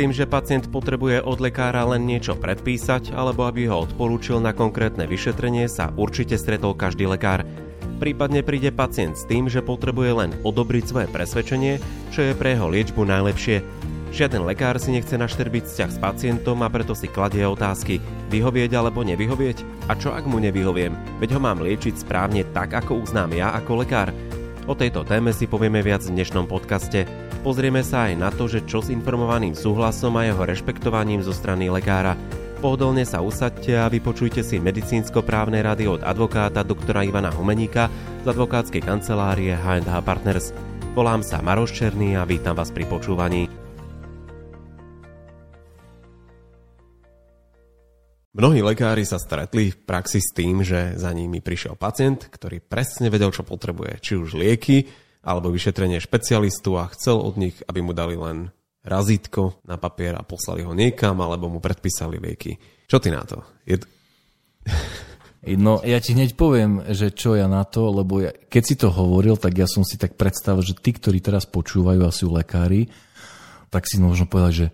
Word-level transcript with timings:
tým, 0.00 0.16
že 0.16 0.24
pacient 0.24 0.72
potrebuje 0.72 1.20
od 1.20 1.44
lekára 1.44 1.84
len 1.84 2.08
niečo 2.08 2.32
predpísať 2.32 3.12
alebo 3.12 3.44
aby 3.44 3.68
ho 3.68 3.84
odporúčil 3.84 4.40
na 4.40 4.56
konkrétne 4.56 5.04
vyšetrenie, 5.04 5.68
sa 5.68 5.92
určite 5.92 6.40
stretol 6.40 6.72
každý 6.72 7.04
lekár. 7.04 7.44
Prípadne 8.00 8.40
príde 8.40 8.72
pacient 8.72 9.20
s 9.20 9.28
tým, 9.28 9.52
že 9.52 9.60
potrebuje 9.60 10.10
len 10.16 10.30
odobriť 10.40 10.84
svoje 10.88 11.06
presvedčenie, 11.12 11.76
čo 12.16 12.24
je 12.24 12.32
pre 12.32 12.56
jeho 12.56 12.72
liečbu 12.72 13.04
najlepšie. 13.04 13.60
Žiaden 14.16 14.48
lekár 14.48 14.80
si 14.80 14.88
nechce 14.96 15.20
naštrbiť 15.20 15.68
vzťah 15.68 15.90
s 15.92 16.00
pacientom 16.00 16.64
a 16.64 16.72
preto 16.72 16.96
si 16.96 17.04
kladie 17.04 17.44
otázky, 17.44 18.00
vyhovieť 18.32 18.72
alebo 18.80 19.04
nevyhovieť? 19.04 19.84
A 19.92 20.00
čo 20.00 20.16
ak 20.16 20.24
mu 20.24 20.40
nevyhoviem? 20.40 20.96
Veď 21.20 21.36
ho 21.36 21.40
mám 21.44 21.60
liečiť 21.60 22.00
správne 22.00 22.48
tak, 22.56 22.72
ako 22.72 23.04
uznám 23.04 23.36
ja 23.36 23.52
ako 23.52 23.84
lekár. 23.84 24.16
O 24.64 24.72
tejto 24.72 25.04
téme 25.04 25.36
si 25.36 25.44
povieme 25.44 25.84
viac 25.84 26.00
v 26.08 26.16
dnešnom 26.16 26.48
podcaste. 26.48 27.29
Pozrieme 27.40 27.80
sa 27.80 28.12
aj 28.12 28.20
na 28.20 28.28
to, 28.28 28.52
že 28.52 28.68
čo 28.68 28.84
s 28.84 28.92
informovaným 28.92 29.56
súhlasom 29.56 30.12
a 30.20 30.28
jeho 30.28 30.44
rešpektovaním 30.44 31.24
zo 31.24 31.32
strany 31.32 31.72
lekára. 31.72 32.12
Pohodlne 32.60 33.08
sa 33.08 33.24
usadte 33.24 33.80
a 33.80 33.88
vypočujte 33.88 34.44
si 34.44 34.60
medicínsko-právne 34.60 35.64
rady 35.64 35.88
od 35.88 36.04
advokáta 36.04 36.60
doktora 36.60 37.00
Ivana 37.00 37.32
Humeníka 37.32 37.88
z 38.20 38.26
advokátskej 38.28 38.84
kancelárie 38.84 39.56
H&H 39.56 39.88
Partners. 40.04 40.52
Volám 40.92 41.24
sa 41.24 41.40
Maroš 41.40 41.72
Černý 41.72 42.12
a 42.20 42.28
vítam 42.28 42.52
vás 42.52 42.68
pri 42.68 42.84
počúvaní. 42.84 43.48
Mnohí 48.36 48.60
lekári 48.60 49.08
sa 49.08 49.16
stretli 49.16 49.72
v 49.72 49.80
praxi 49.80 50.20
s 50.20 50.36
tým, 50.36 50.60
že 50.60 50.92
za 51.00 51.08
nimi 51.16 51.40
prišiel 51.40 51.72
pacient, 51.72 52.28
ktorý 52.28 52.60
presne 52.60 53.08
vedel, 53.08 53.32
čo 53.32 53.48
potrebuje. 53.48 53.96
Či 54.04 54.12
už 54.20 54.36
lieky, 54.36 55.08
alebo 55.20 55.52
vyšetrenie 55.52 56.00
špecialistu 56.00 56.80
a 56.80 56.88
chcel 56.92 57.20
od 57.20 57.36
nich, 57.36 57.56
aby 57.68 57.84
mu 57.84 57.92
dali 57.92 58.16
len 58.16 58.52
razítko 58.80 59.60
na 59.68 59.76
papier 59.76 60.16
a 60.16 60.24
poslali 60.24 60.64
ho 60.64 60.72
niekam, 60.72 61.20
alebo 61.20 61.52
mu 61.52 61.60
predpísali 61.60 62.16
lieky. 62.16 62.56
Čo 62.88 62.96
ty 62.98 63.12
na 63.12 63.22
to? 63.24 63.44
Je... 63.68 63.76
No, 65.40 65.80
ja 65.80 65.96
ti 66.04 66.12
hneď 66.12 66.36
poviem, 66.36 66.84
že 66.92 67.16
čo 67.16 67.32
ja 67.32 67.48
na 67.48 67.64
to, 67.64 67.88
lebo 67.88 68.20
ja, 68.20 68.28
keď 68.28 68.60
si 68.60 68.76
to 68.76 68.92
hovoril, 68.92 69.40
tak 69.40 69.56
ja 69.56 69.64
som 69.64 69.88
si 69.88 69.96
tak 69.96 70.20
predstavil, 70.20 70.60
že 70.60 70.76
tí, 70.76 70.92
ktorí 70.92 71.24
teraz 71.24 71.48
počúvajú 71.48 72.04
a 72.04 72.12
sú 72.12 72.28
lekári, 72.28 72.92
tak 73.72 73.88
si 73.88 73.96
možno 73.96 74.28
povedať, 74.28 74.52
že 74.52 74.66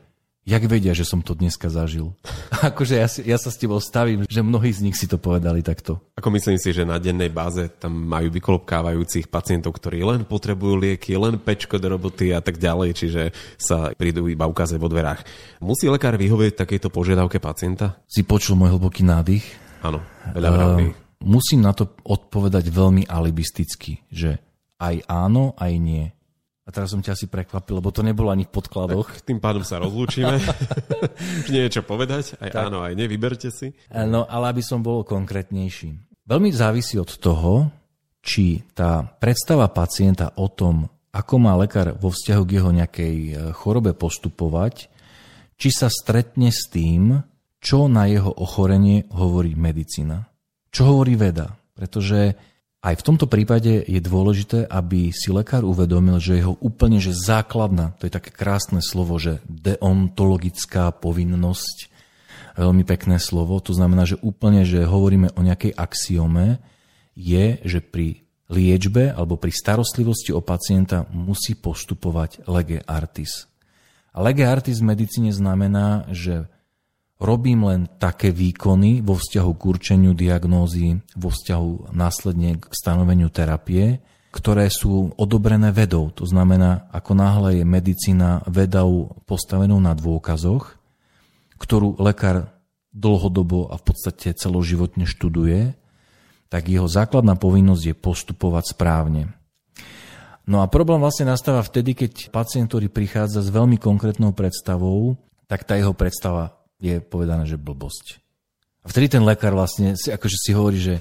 jak 0.47 0.63
vedia, 0.71 0.95
že 0.95 1.03
som 1.03 1.21
to 1.21 1.35
dneska 1.35 1.67
zažil. 1.67 2.15
akože 2.71 2.95
ja, 2.95 3.09
si, 3.11 3.21
ja 3.27 3.37
sa 3.37 3.51
s 3.51 3.59
tebou 3.59 3.83
stavím, 3.83 4.23
že 4.31 4.47
mnohí 4.47 4.71
z 4.71 4.87
nich 4.87 4.95
si 4.95 5.11
to 5.11 5.19
povedali 5.19 5.61
takto. 5.61 5.99
Ako 6.15 6.31
myslím 6.33 6.57
si, 6.57 6.71
že 6.71 6.87
na 6.87 7.03
dennej 7.03 7.29
báze 7.29 7.67
tam 7.83 7.93
majú 7.93 8.31
vykolopkávajúcich 8.31 9.27
pacientov, 9.27 9.77
ktorí 9.77 10.07
len 10.07 10.23
potrebujú 10.23 10.79
lieky, 10.79 11.19
len 11.19 11.43
pečko 11.43 11.83
do 11.83 11.91
roboty 11.91 12.31
a 12.31 12.39
tak 12.39 12.63
ďalej, 12.63 12.95
čiže 12.95 13.23
sa 13.59 13.91
prídu 13.99 14.31
iba 14.31 14.47
ukázať 14.47 14.79
vo 14.79 14.87
dverách. 14.87 15.27
Musí 15.59 15.91
lekár 15.91 16.15
vyhovieť 16.15 16.63
takejto 16.63 16.89
požiadavke 16.95 17.43
pacienta? 17.43 17.99
Si 18.07 18.23
počul 18.23 18.55
môj 18.55 18.79
hlboký 18.79 19.03
nádych? 19.03 19.45
Áno, 19.83 20.01
veľa 20.31 20.49
uh, 20.49 20.95
Musím 21.27 21.67
na 21.67 21.73
to 21.75 21.91
odpovedať 22.07 22.71
veľmi 22.71 23.09
alibisticky, 23.09 24.05
že 24.13 24.39
aj 24.77 25.09
áno, 25.09 25.57
aj 25.57 25.73
nie. 25.81 26.05
A 26.67 26.75
teraz 26.75 26.91
som 26.91 26.98
ťa 26.98 27.14
asi 27.14 27.31
prekvapil, 27.31 27.78
lebo 27.78 27.95
to 27.95 28.03
nebolo 28.03 28.34
ani 28.34 28.42
v 28.42 28.50
podkladoch. 28.50 29.22
Tak 29.22 29.22
tým 29.22 29.39
pádom 29.39 29.62
sa 29.62 29.78
rozlúčime. 29.78 30.42
Niečo 31.55 31.86
povedať? 31.86 32.34
Aj 32.42 32.50
tak. 32.50 32.67
áno, 32.67 32.83
aj 32.83 32.98
nevyberte 32.98 33.55
si. 33.55 33.70
No, 33.95 34.27
ale 34.27 34.50
aby 34.50 34.67
som 34.67 34.83
bol 34.83 35.06
konkrétnejší. 35.06 35.94
Veľmi 36.27 36.50
závisí 36.50 36.98
od 36.98 37.06
toho, 37.22 37.70
či 38.19 38.67
tá 38.75 39.06
predstava 39.06 39.70
pacienta 39.70 40.34
o 40.34 40.50
tom, 40.50 40.91
ako 41.14 41.34
má 41.39 41.55
lekár 41.55 41.94
vo 41.94 42.11
vzťahu 42.11 42.42
k 42.42 42.55
jeho 42.59 42.70
nejakej 42.75 43.17
e, 43.17 43.33
chorobe 43.55 43.94
postupovať, 43.94 44.91
či 45.55 45.69
sa 45.70 45.87
stretne 45.87 46.50
s 46.50 46.66
tým, 46.66 47.22
čo 47.62 47.87
na 47.87 48.10
jeho 48.10 48.34
ochorenie 48.34 49.06
hovorí 49.15 49.55
medicína. 49.55 50.26
Čo 50.75 50.93
hovorí 50.93 51.15
veda. 51.15 51.55
Pretože 51.72 52.34
aj 52.87 53.03
v 53.03 53.07
tomto 53.11 53.27
prípade 53.27 53.83
je 53.83 53.99
dôležité, 53.99 54.63
aby 54.71 55.11
si 55.11 55.35
lekár 55.35 55.67
uvedomil, 55.67 56.23
že 56.23 56.39
jeho 56.39 56.55
úplne 56.63 57.03
že 57.03 57.11
základná, 57.11 57.99
to 57.99 58.07
je 58.07 58.15
také 58.15 58.31
krásne 58.31 58.79
slovo, 58.79 59.19
že 59.19 59.43
deontologická 59.51 60.95
povinnosť, 60.95 61.91
veľmi 62.55 62.87
pekné 62.87 63.19
slovo, 63.19 63.59
to 63.59 63.75
znamená, 63.75 64.07
že 64.07 64.23
úplne, 64.23 64.63
že 64.63 64.87
hovoríme 64.87 65.35
o 65.35 65.43
nejakej 65.43 65.75
axiome, 65.75 66.63
je, 67.19 67.59
že 67.67 67.83
pri 67.83 68.23
liečbe 68.47 69.11
alebo 69.11 69.35
pri 69.35 69.51
starostlivosti 69.51 70.31
o 70.31 70.39
pacienta 70.39 71.11
musí 71.11 71.59
postupovať 71.59 72.47
lege 72.47 72.79
artis. 72.87 73.51
A 74.15 74.23
lege 74.23 74.47
artis 74.47 74.79
v 74.79 74.95
medicíne 74.95 75.35
znamená, 75.35 76.07
že 76.15 76.47
Robím 77.16 77.65
len 77.65 77.88
také 77.97 78.28
výkony 78.28 79.00
vo 79.00 79.16
vzťahu 79.16 79.53
k 79.56 79.62
určeniu 79.65 80.12
diagnózy, 80.12 81.00
vo 81.16 81.32
vzťahu 81.32 81.97
následne 81.97 82.60
k 82.60 82.69
stanoveniu 82.77 83.32
terapie, 83.32 84.04
ktoré 84.37 84.69
sú 84.69 85.16
odobrené 85.16 85.72
vedou. 85.72 86.12
To 86.12 86.28
znamená, 86.28 86.93
ako 86.93 87.16
náhle 87.16 87.50
je 87.60 87.65
medicína 87.65 88.44
vedou 88.44 89.16
postavenou 89.25 89.81
na 89.81 89.97
dôkazoch, 89.97 90.76
ktorú 91.56 91.97
lekár 91.97 92.53
dlhodobo 92.93 93.72
a 93.72 93.81
v 93.81 93.84
podstate 93.88 94.37
celoživotne 94.37 95.09
študuje, 95.09 95.72
tak 96.53 96.69
jeho 96.69 96.84
základná 96.84 97.37
povinnosť 97.41 97.84
je 97.93 97.94
postupovať 97.97 98.76
správne. 98.76 99.32
No 100.47 100.62
a 100.62 100.71
problém 100.71 101.00
vlastne 101.00 101.26
nastáva 101.26 101.65
vtedy, 101.65 101.97
keď 101.97 102.28
pacient, 102.28 102.69
ktorý 102.71 102.93
prichádza 102.93 103.41
s 103.41 103.50
veľmi 103.50 103.81
konkrétnou 103.81 104.31
predstavou, 104.37 105.16
tak 105.50 105.66
tá 105.66 105.75
jeho 105.81 105.97
predstava 105.97 106.56
je 106.81 107.00
povedané, 107.00 107.48
že 107.48 107.60
blbosť. 107.60 108.20
A 108.84 108.92
vtedy 108.92 109.10
ten 109.19 109.25
lekár 109.26 109.56
vlastne 109.56 109.98
si, 109.98 110.14
akože 110.14 110.37
si 110.38 110.50
hovorí, 110.54 110.78
že 110.78 110.94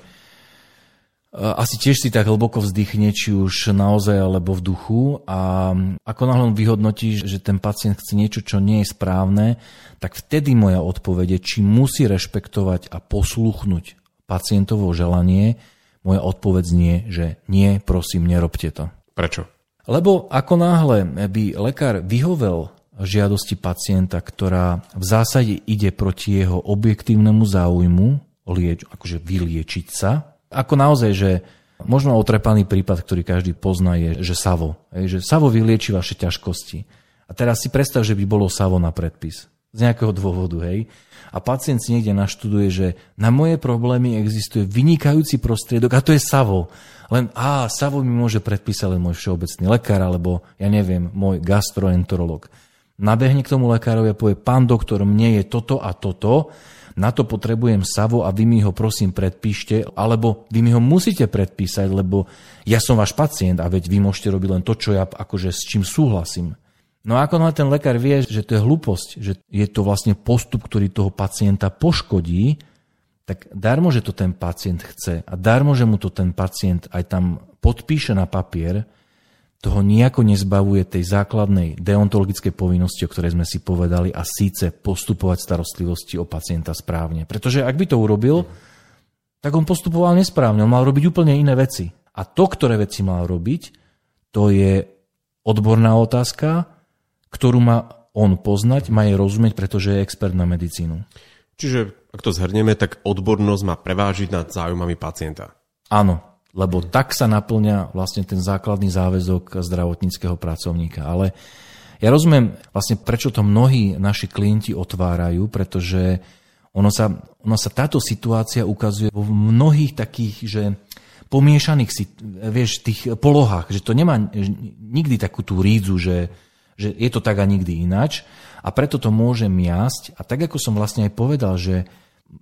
asi 1.36 1.76
tiež 1.76 2.00
si 2.00 2.10
tak 2.16 2.32
hlboko 2.32 2.64
vzdychne, 2.64 3.12
či 3.12 3.36
už 3.36 3.76
naozaj 3.76 4.24
alebo 4.24 4.56
v 4.56 4.66
duchu 4.72 5.04
a 5.28 5.72
ako 6.08 6.22
náhle 6.24 6.56
vyhodnotí, 6.56 7.20
že 7.28 7.44
ten 7.44 7.60
pacient 7.60 8.00
chce 8.00 8.16
niečo, 8.16 8.40
čo 8.40 8.64
nie 8.64 8.80
je 8.82 8.96
správne, 8.96 9.60
tak 10.00 10.16
vtedy 10.16 10.56
moja 10.56 10.80
odpoveď 10.80 11.36
je, 11.36 11.40
či 11.44 11.58
musí 11.60 12.08
rešpektovať 12.08 12.88
a 12.88 13.04
posluchnúť 13.04 14.00
pacientovo 14.26 14.88
želanie, 14.96 15.60
moja 16.08 16.24
odpoveď 16.24 16.66
nie, 16.72 16.96
že 17.12 17.44
nie, 17.52 17.84
prosím, 17.84 18.32
nerobte 18.32 18.72
to. 18.72 18.88
Prečo? 19.12 19.44
Lebo 19.86 20.32
ako 20.32 20.54
náhle 20.56 21.04
by 21.30 21.60
lekár 21.60 22.00
vyhovel 22.00 22.72
žiadosti 23.00 23.60
pacienta, 23.60 24.24
ktorá 24.24 24.88
v 24.96 25.04
zásade 25.04 25.60
ide 25.68 25.92
proti 25.92 26.40
jeho 26.40 26.60
objektívnemu 26.64 27.44
záujmu, 27.44 28.08
lieč, 28.48 28.88
akože 28.88 29.20
vyliečiť 29.20 29.88
sa. 29.92 30.38
Ako 30.48 30.80
naozaj, 30.80 31.12
že 31.12 31.32
možno 31.84 32.16
otrepaný 32.16 32.64
prípad, 32.64 33.04
ktorý 33.04 33.28
každý 33.28 33.52
pozná, 33.52 34.00
je, 34.00 34.24
že 34.24 34.36
Savo. 34.38 34.80
Že 34.96 35.20
Savo 35.20 35.52
vylieči 35.52 35.92
vaše 35.92 36.16
ťažkosti. 36.16 36.88
A 37.26 37.32
teraz 37.34 37.66
si 37.66 37.74
predstav, 37.74 38.06
že 38.06 38.16
by 38.16 38.24
bolo 38.24 38.48
Savo 38.48 38.80
na 38.80 38.96
predpis. 38.96 39.50
Z 39.76 39.92
nejakého 39.92 40.16
dôvodu, 40.16 40.56
hej. 40.72 40.88
A 41.36 41.44
pacient 41.44 41.84
si 41.84 41.92
niekde 41.92 42.16
naštuduje, 42.16 42.68
že 42.72 42.88
na 43.20 43.28
moje 43.28 43.60
problémy 43.60 44.16
existuje 44.16 44.64
vynikajúci 44.64 45.36
prostriedok 45.44 46.00
a 46.00 46.06
to 46.06 46.16
je 46.16 46.22
Savo. 46.24 46.72
Len, 47.12 47.28
á, 47.36 47.68
Savo 47.68 48.00
mi 48.00 48.14
môže 48.14 48.40
predpísať 48.40 48.96
len 48.96 49.04
môj 49.04 49.20
všeobecný 49.20 49.68
lekár, 49.68 50.00
alebo, 50.00 50.48
ja 50.56 50.72
neviem, 50.72 51.12
môj 51.12 51.44
gastroenterolog 51.44 52.48
nabehne 53.00 53.44
k 53.44 53.52
tomu 53.52 53.68
lekárovi 53.72 54.12
a 54.12 54.18
povie, 54.18 54.40
pán 54.40 54.68
doktor, 54.68 55.04
mne 55.04 55.42
je 55.42 55.44
toto 55.48 55.80
a 55.84 55.92
toto, 55.92 56.52
na 56.96 57.12
to 57.12 57.28
potrebujem 57.28 57.84
savo 57.84 58.24
a 58.24 58.32
vy 58.32 58.48
mi 58.48 58.64
ho 58.64 58.72
prosím 58.72 59.12
predpíšte, 59.12 59.84
alebo 60.00 60.48
vy 60.48 60.64
mi 60.64 60.72
ho 60.72 60.80
musíte 60.80 61.28
predpísať, 61.28 61.92
lebo 61.92 62.32
ja 62.64 62.80
som 62.80 62.96
váš 62.96 63.12
pacient 63.12 63.60
a 63.60 63.68
veď 63.68 63.92
vy 63.92 64.00
môžete 64.00 64.32
robiť 64.32 64.50
len 64.50 64.64
to, 64.64 64.80
čo 64.80 64.96
ja 64.96 65.04
akože 65.04 65.52
s 65.52 65.68
čím 65.68 65.84
súhlasím. 65.84 66.56
No 67.06 67.20
a 67.20 67.28
ako 67.28 67.38
na 67.38 67.52
ten 67.52 67.68
lekár 67.68 68.00
vie, 68.00 68.24
že 68.24 68.42
to 68.42 68.58
je 68.58 68.66
hlúposť, 68.66 69.10
že 69.22 69.38
je 69.46 69.68
to 69.70 69.86
vlastne 69.86 70.16
postup, 70.16 70.66
ktorý 70.66 70.90
toho 70.90 71.12
pacienta 71.12 71.70
poškodí, 71.70 72.58
tak 73.28 73.46
darmo, 73.52 73.92
že 73.92 74.02
to 74.02 74.16
ten 74.16 74.34
pacient 74.34 74.82
chce 74.82 75.22
a 75.22 75.34
darmo, 75.36 75.76
že 75.76 75.86
mu 75.86 76.00
to 76.00 76.10
ten 76.10 76.32
pacient 76.32 76.90
aj 76.90 77.04
tam 77.12 77.44
podpíše 77.60 78.16
na 78.16 78.26
papier, 78.26 78.88
toho 79.64 79.82
nejako 79.82 80.22
nezbavuje 80.22 80.86
tej 80.86 81.04
základnej 81.10 81.82
deontologickej 81.82 82.54
povinnosti, 82.54 83.08
o 83.08 83.12
ktorej 83.12 83.34
sme 83.34 83.46
si 83.48 83.66
povedali, 83.66 84.14
a 84.14 84.22
síce 84.22 84.70
postupovať 84.70 85.38
starostlivosti 85.42 86.22
o 86.22 86.30
pacienta 86.30 86.76
správne. 86.78 87.26
Pretože 87.26 87.66
ak 87.66 87.74
by 87.74 87.86
to 87.90 87.98
urobil, 87.98 88.46
tak 89.42 89.54
on 89.58 89.66
postupoval 89.66 90.14
nesprávne, 90.18 90.62
on 90.62 90.70
mal 90.70 90.86
robiť 90.86 91.10
úplne 91.10 91.34
iné 91.34 91.58
veci. 91.58 91.90
A 91.90 92.22
to, 92.24 92.46
ktoré 92.46 92.78
veci 92.78 93.02
mal 93.02 93.26
robiť, 93.26 93.62
to 94.30 94.54
je 94.54 94.86
odborná 95.46 95.98
otázka, 95.98 96.70
ktorú 97.30 97.60
má 97.62 98.10
on 98.16 98.40
poznať, 98.40 98.90
má 98.90 99.06
jej 99.06 99.20
rozumieť, 99.20 99.54
pretože 99.54 99.92
je 99.92 100.04
expert 100.04 100.32
na 100.32 100.48
medicínu. 100.48 101.04
Čiže, 101.56 102.12
ak 102.12 102.22
to 102.24 102.32
zhrnieme, 102.32 102.76
tak 102.76 103.04
odbornosť 103.04 103.64
má 103.64 103.76
prevážiť 103.76 104.30
nad 104.32 104.48
záujmami 104.52 104.96
pacienta. 104.96 105.56
Áno, 105.92 106.35
lebo 106.56 106.80
tak 106.80 107.12
sa 107.12 107.28
naplňa 107.28 107.92
vlastne 107.92 108.24
ten 108.24 108.40
základný 108.40 108.88
záväzok 108.88 109.60
zdravotníckého 109.60 110.40
pracovníka. 110.40 111.04
Ale 111.04 111.36
Ja 112.00 112.12
rozumiem 112.12 112.56
vlastne, 112.76 113.00
prečo 113.00 113.32
to 113.32 113.44
mnohí 113.44 113.96
naši 114.00 114.28
klienti 114.28 114.72
otvárajú, 114.76 115.48
pretože 115.52 116.20
ono 116.76 116.92
sa, 116.92 117.12
ono 117.44 117.56
sa 117.56 117.72
táto 117.72 118.04
situácia 118.04 118.68
ukazuje 118.68 119.12
vo 119.12 119.24
mnohých 119.24 119.96
takých, 119.96 120.36
že 120.44 120.64
pomiešaných 121.32 121.92
si, 121.92 122.04
vieš, 122.52 122.84
tých 122.84 123.16
polohách, 123.16 123.72
že 123.72 123.82
to 123.82 123.96
nemá 123.96 124.20
nikdy 124.80 125.16
takú 125.16 125.42
tú 125.42 125.64
rídzu, 125.64 125.96
že, 125.96 126.28
že 126.76 126.92
je 126.92 127.10
to 127.10 127.24
tak 127.24 127.40
a 127.40 127.46
nikdy 127.48 127.84
inač 127.84 128.28
a 128.60 128.70
preto 128.76 129.00
to 129.00 129.10
môže 129.10 129.48
miasť 129.48 130.20
a 130.20 130.22
tak 130.28 130.52
ako 130.52 130.60
som 130.60 130.76
vlastne 130.76 131.08
aj 131.08 131.12
povedal, 131.16 131.56
že 131.56 131.88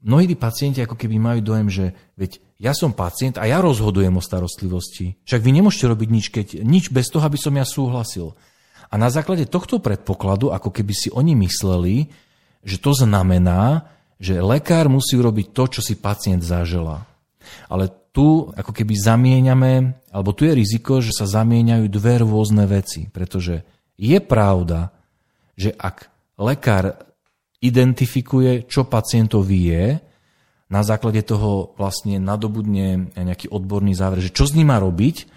mnohí 0.04 0.26
tí 0.28 0.36
pacienti 0.36 0.80
ako 0.82 0.96
keby 0.96 1.16
majú 1.20 1.40
dojem, 1.44 1.68
že 1.70 1.86
veď 2.16 2.42
ja 2.58 2.72
som 2.72 2.96
pacient 2.96 3.36
a 3.36 3.44
ja 3.44 3.60
rozhodujem 3.60 4.16
o 4.16 4.24
starostlivosti. 4.24 5.20
Však 5.28 5.42
vy 5.44 5.52
nemôžete 5.60 5.86
robiť 5.92 6.10
nič, 6.10 6.26
keď, 6.32 6.48
nič 6.64 6.90
bez 6.90 7.12
toho, 7.12 7.24
aby 7.28 7.36
som 7.36 7.54
ja 7.54 7.68
súhlasil. 7.68 8.34
A 8.88 8.96
na 8.96 9.10
základe 9.10 9.50
tohto 9.50 9.82
predpokladu, 9.82 10.54
ako 10.54 10.70
keby 10.70 10.94
si 10.94 11.10
oni 11.10 11.34
mysleli, 11.34 12.08
že 12.64 12.80
to 12.80 12.96
znamená, 12.96 13.90
že 14.22 14.40
lekár 14.40 14.88
musí 14.88 15.20
urobiť 15.20 15.52
to, 15.52 15.64
čo 15.68 15.82
si 15.84 16.00
pacient 16.00 16.46
zaželá. 16.46 17.04
Ale 17.68 17.92
tu 18.14 18.54
ako 18.54 18.72
keby 18.72 18.94
zamieňame, 18.96 19.98
alebo 20.14 20.32
tu 20.32 20.46
je 20.46 20.54
riziko, 20.54 21.02
že 21.02 21.12
sa 21.12 21.26
zamieňajú 21.26 21.90
dve 21.90 22.22
rôzne 22.22 22.70
veci, 22.70 23.10
pretože 23.10 23.66
je 23.98 24.22
pravda, 24.22 24.94
že 25.58 25.74
ak 25.74 26.08
lekár 26.38 27.13
identifikuje, 27.64 28.68
čo 28.68 28.84
pacientovi 28.84 29.60
je, 29.72 29.86
na 30.68 30.82
základe 30.84 31.24
toho 31.24 31.72
vlastne 31.80 32.20
nadobudne 32.20 33.16
nejaký 33.16 33.48
odborný 33.48 33.96
záver, 33.96 34.20
že 34.20 34.34
čo 34.34 34.44
s 34.44 34.56
ním 34.58 34.74
má 34.74 34.82
robiť, 34.82 35.32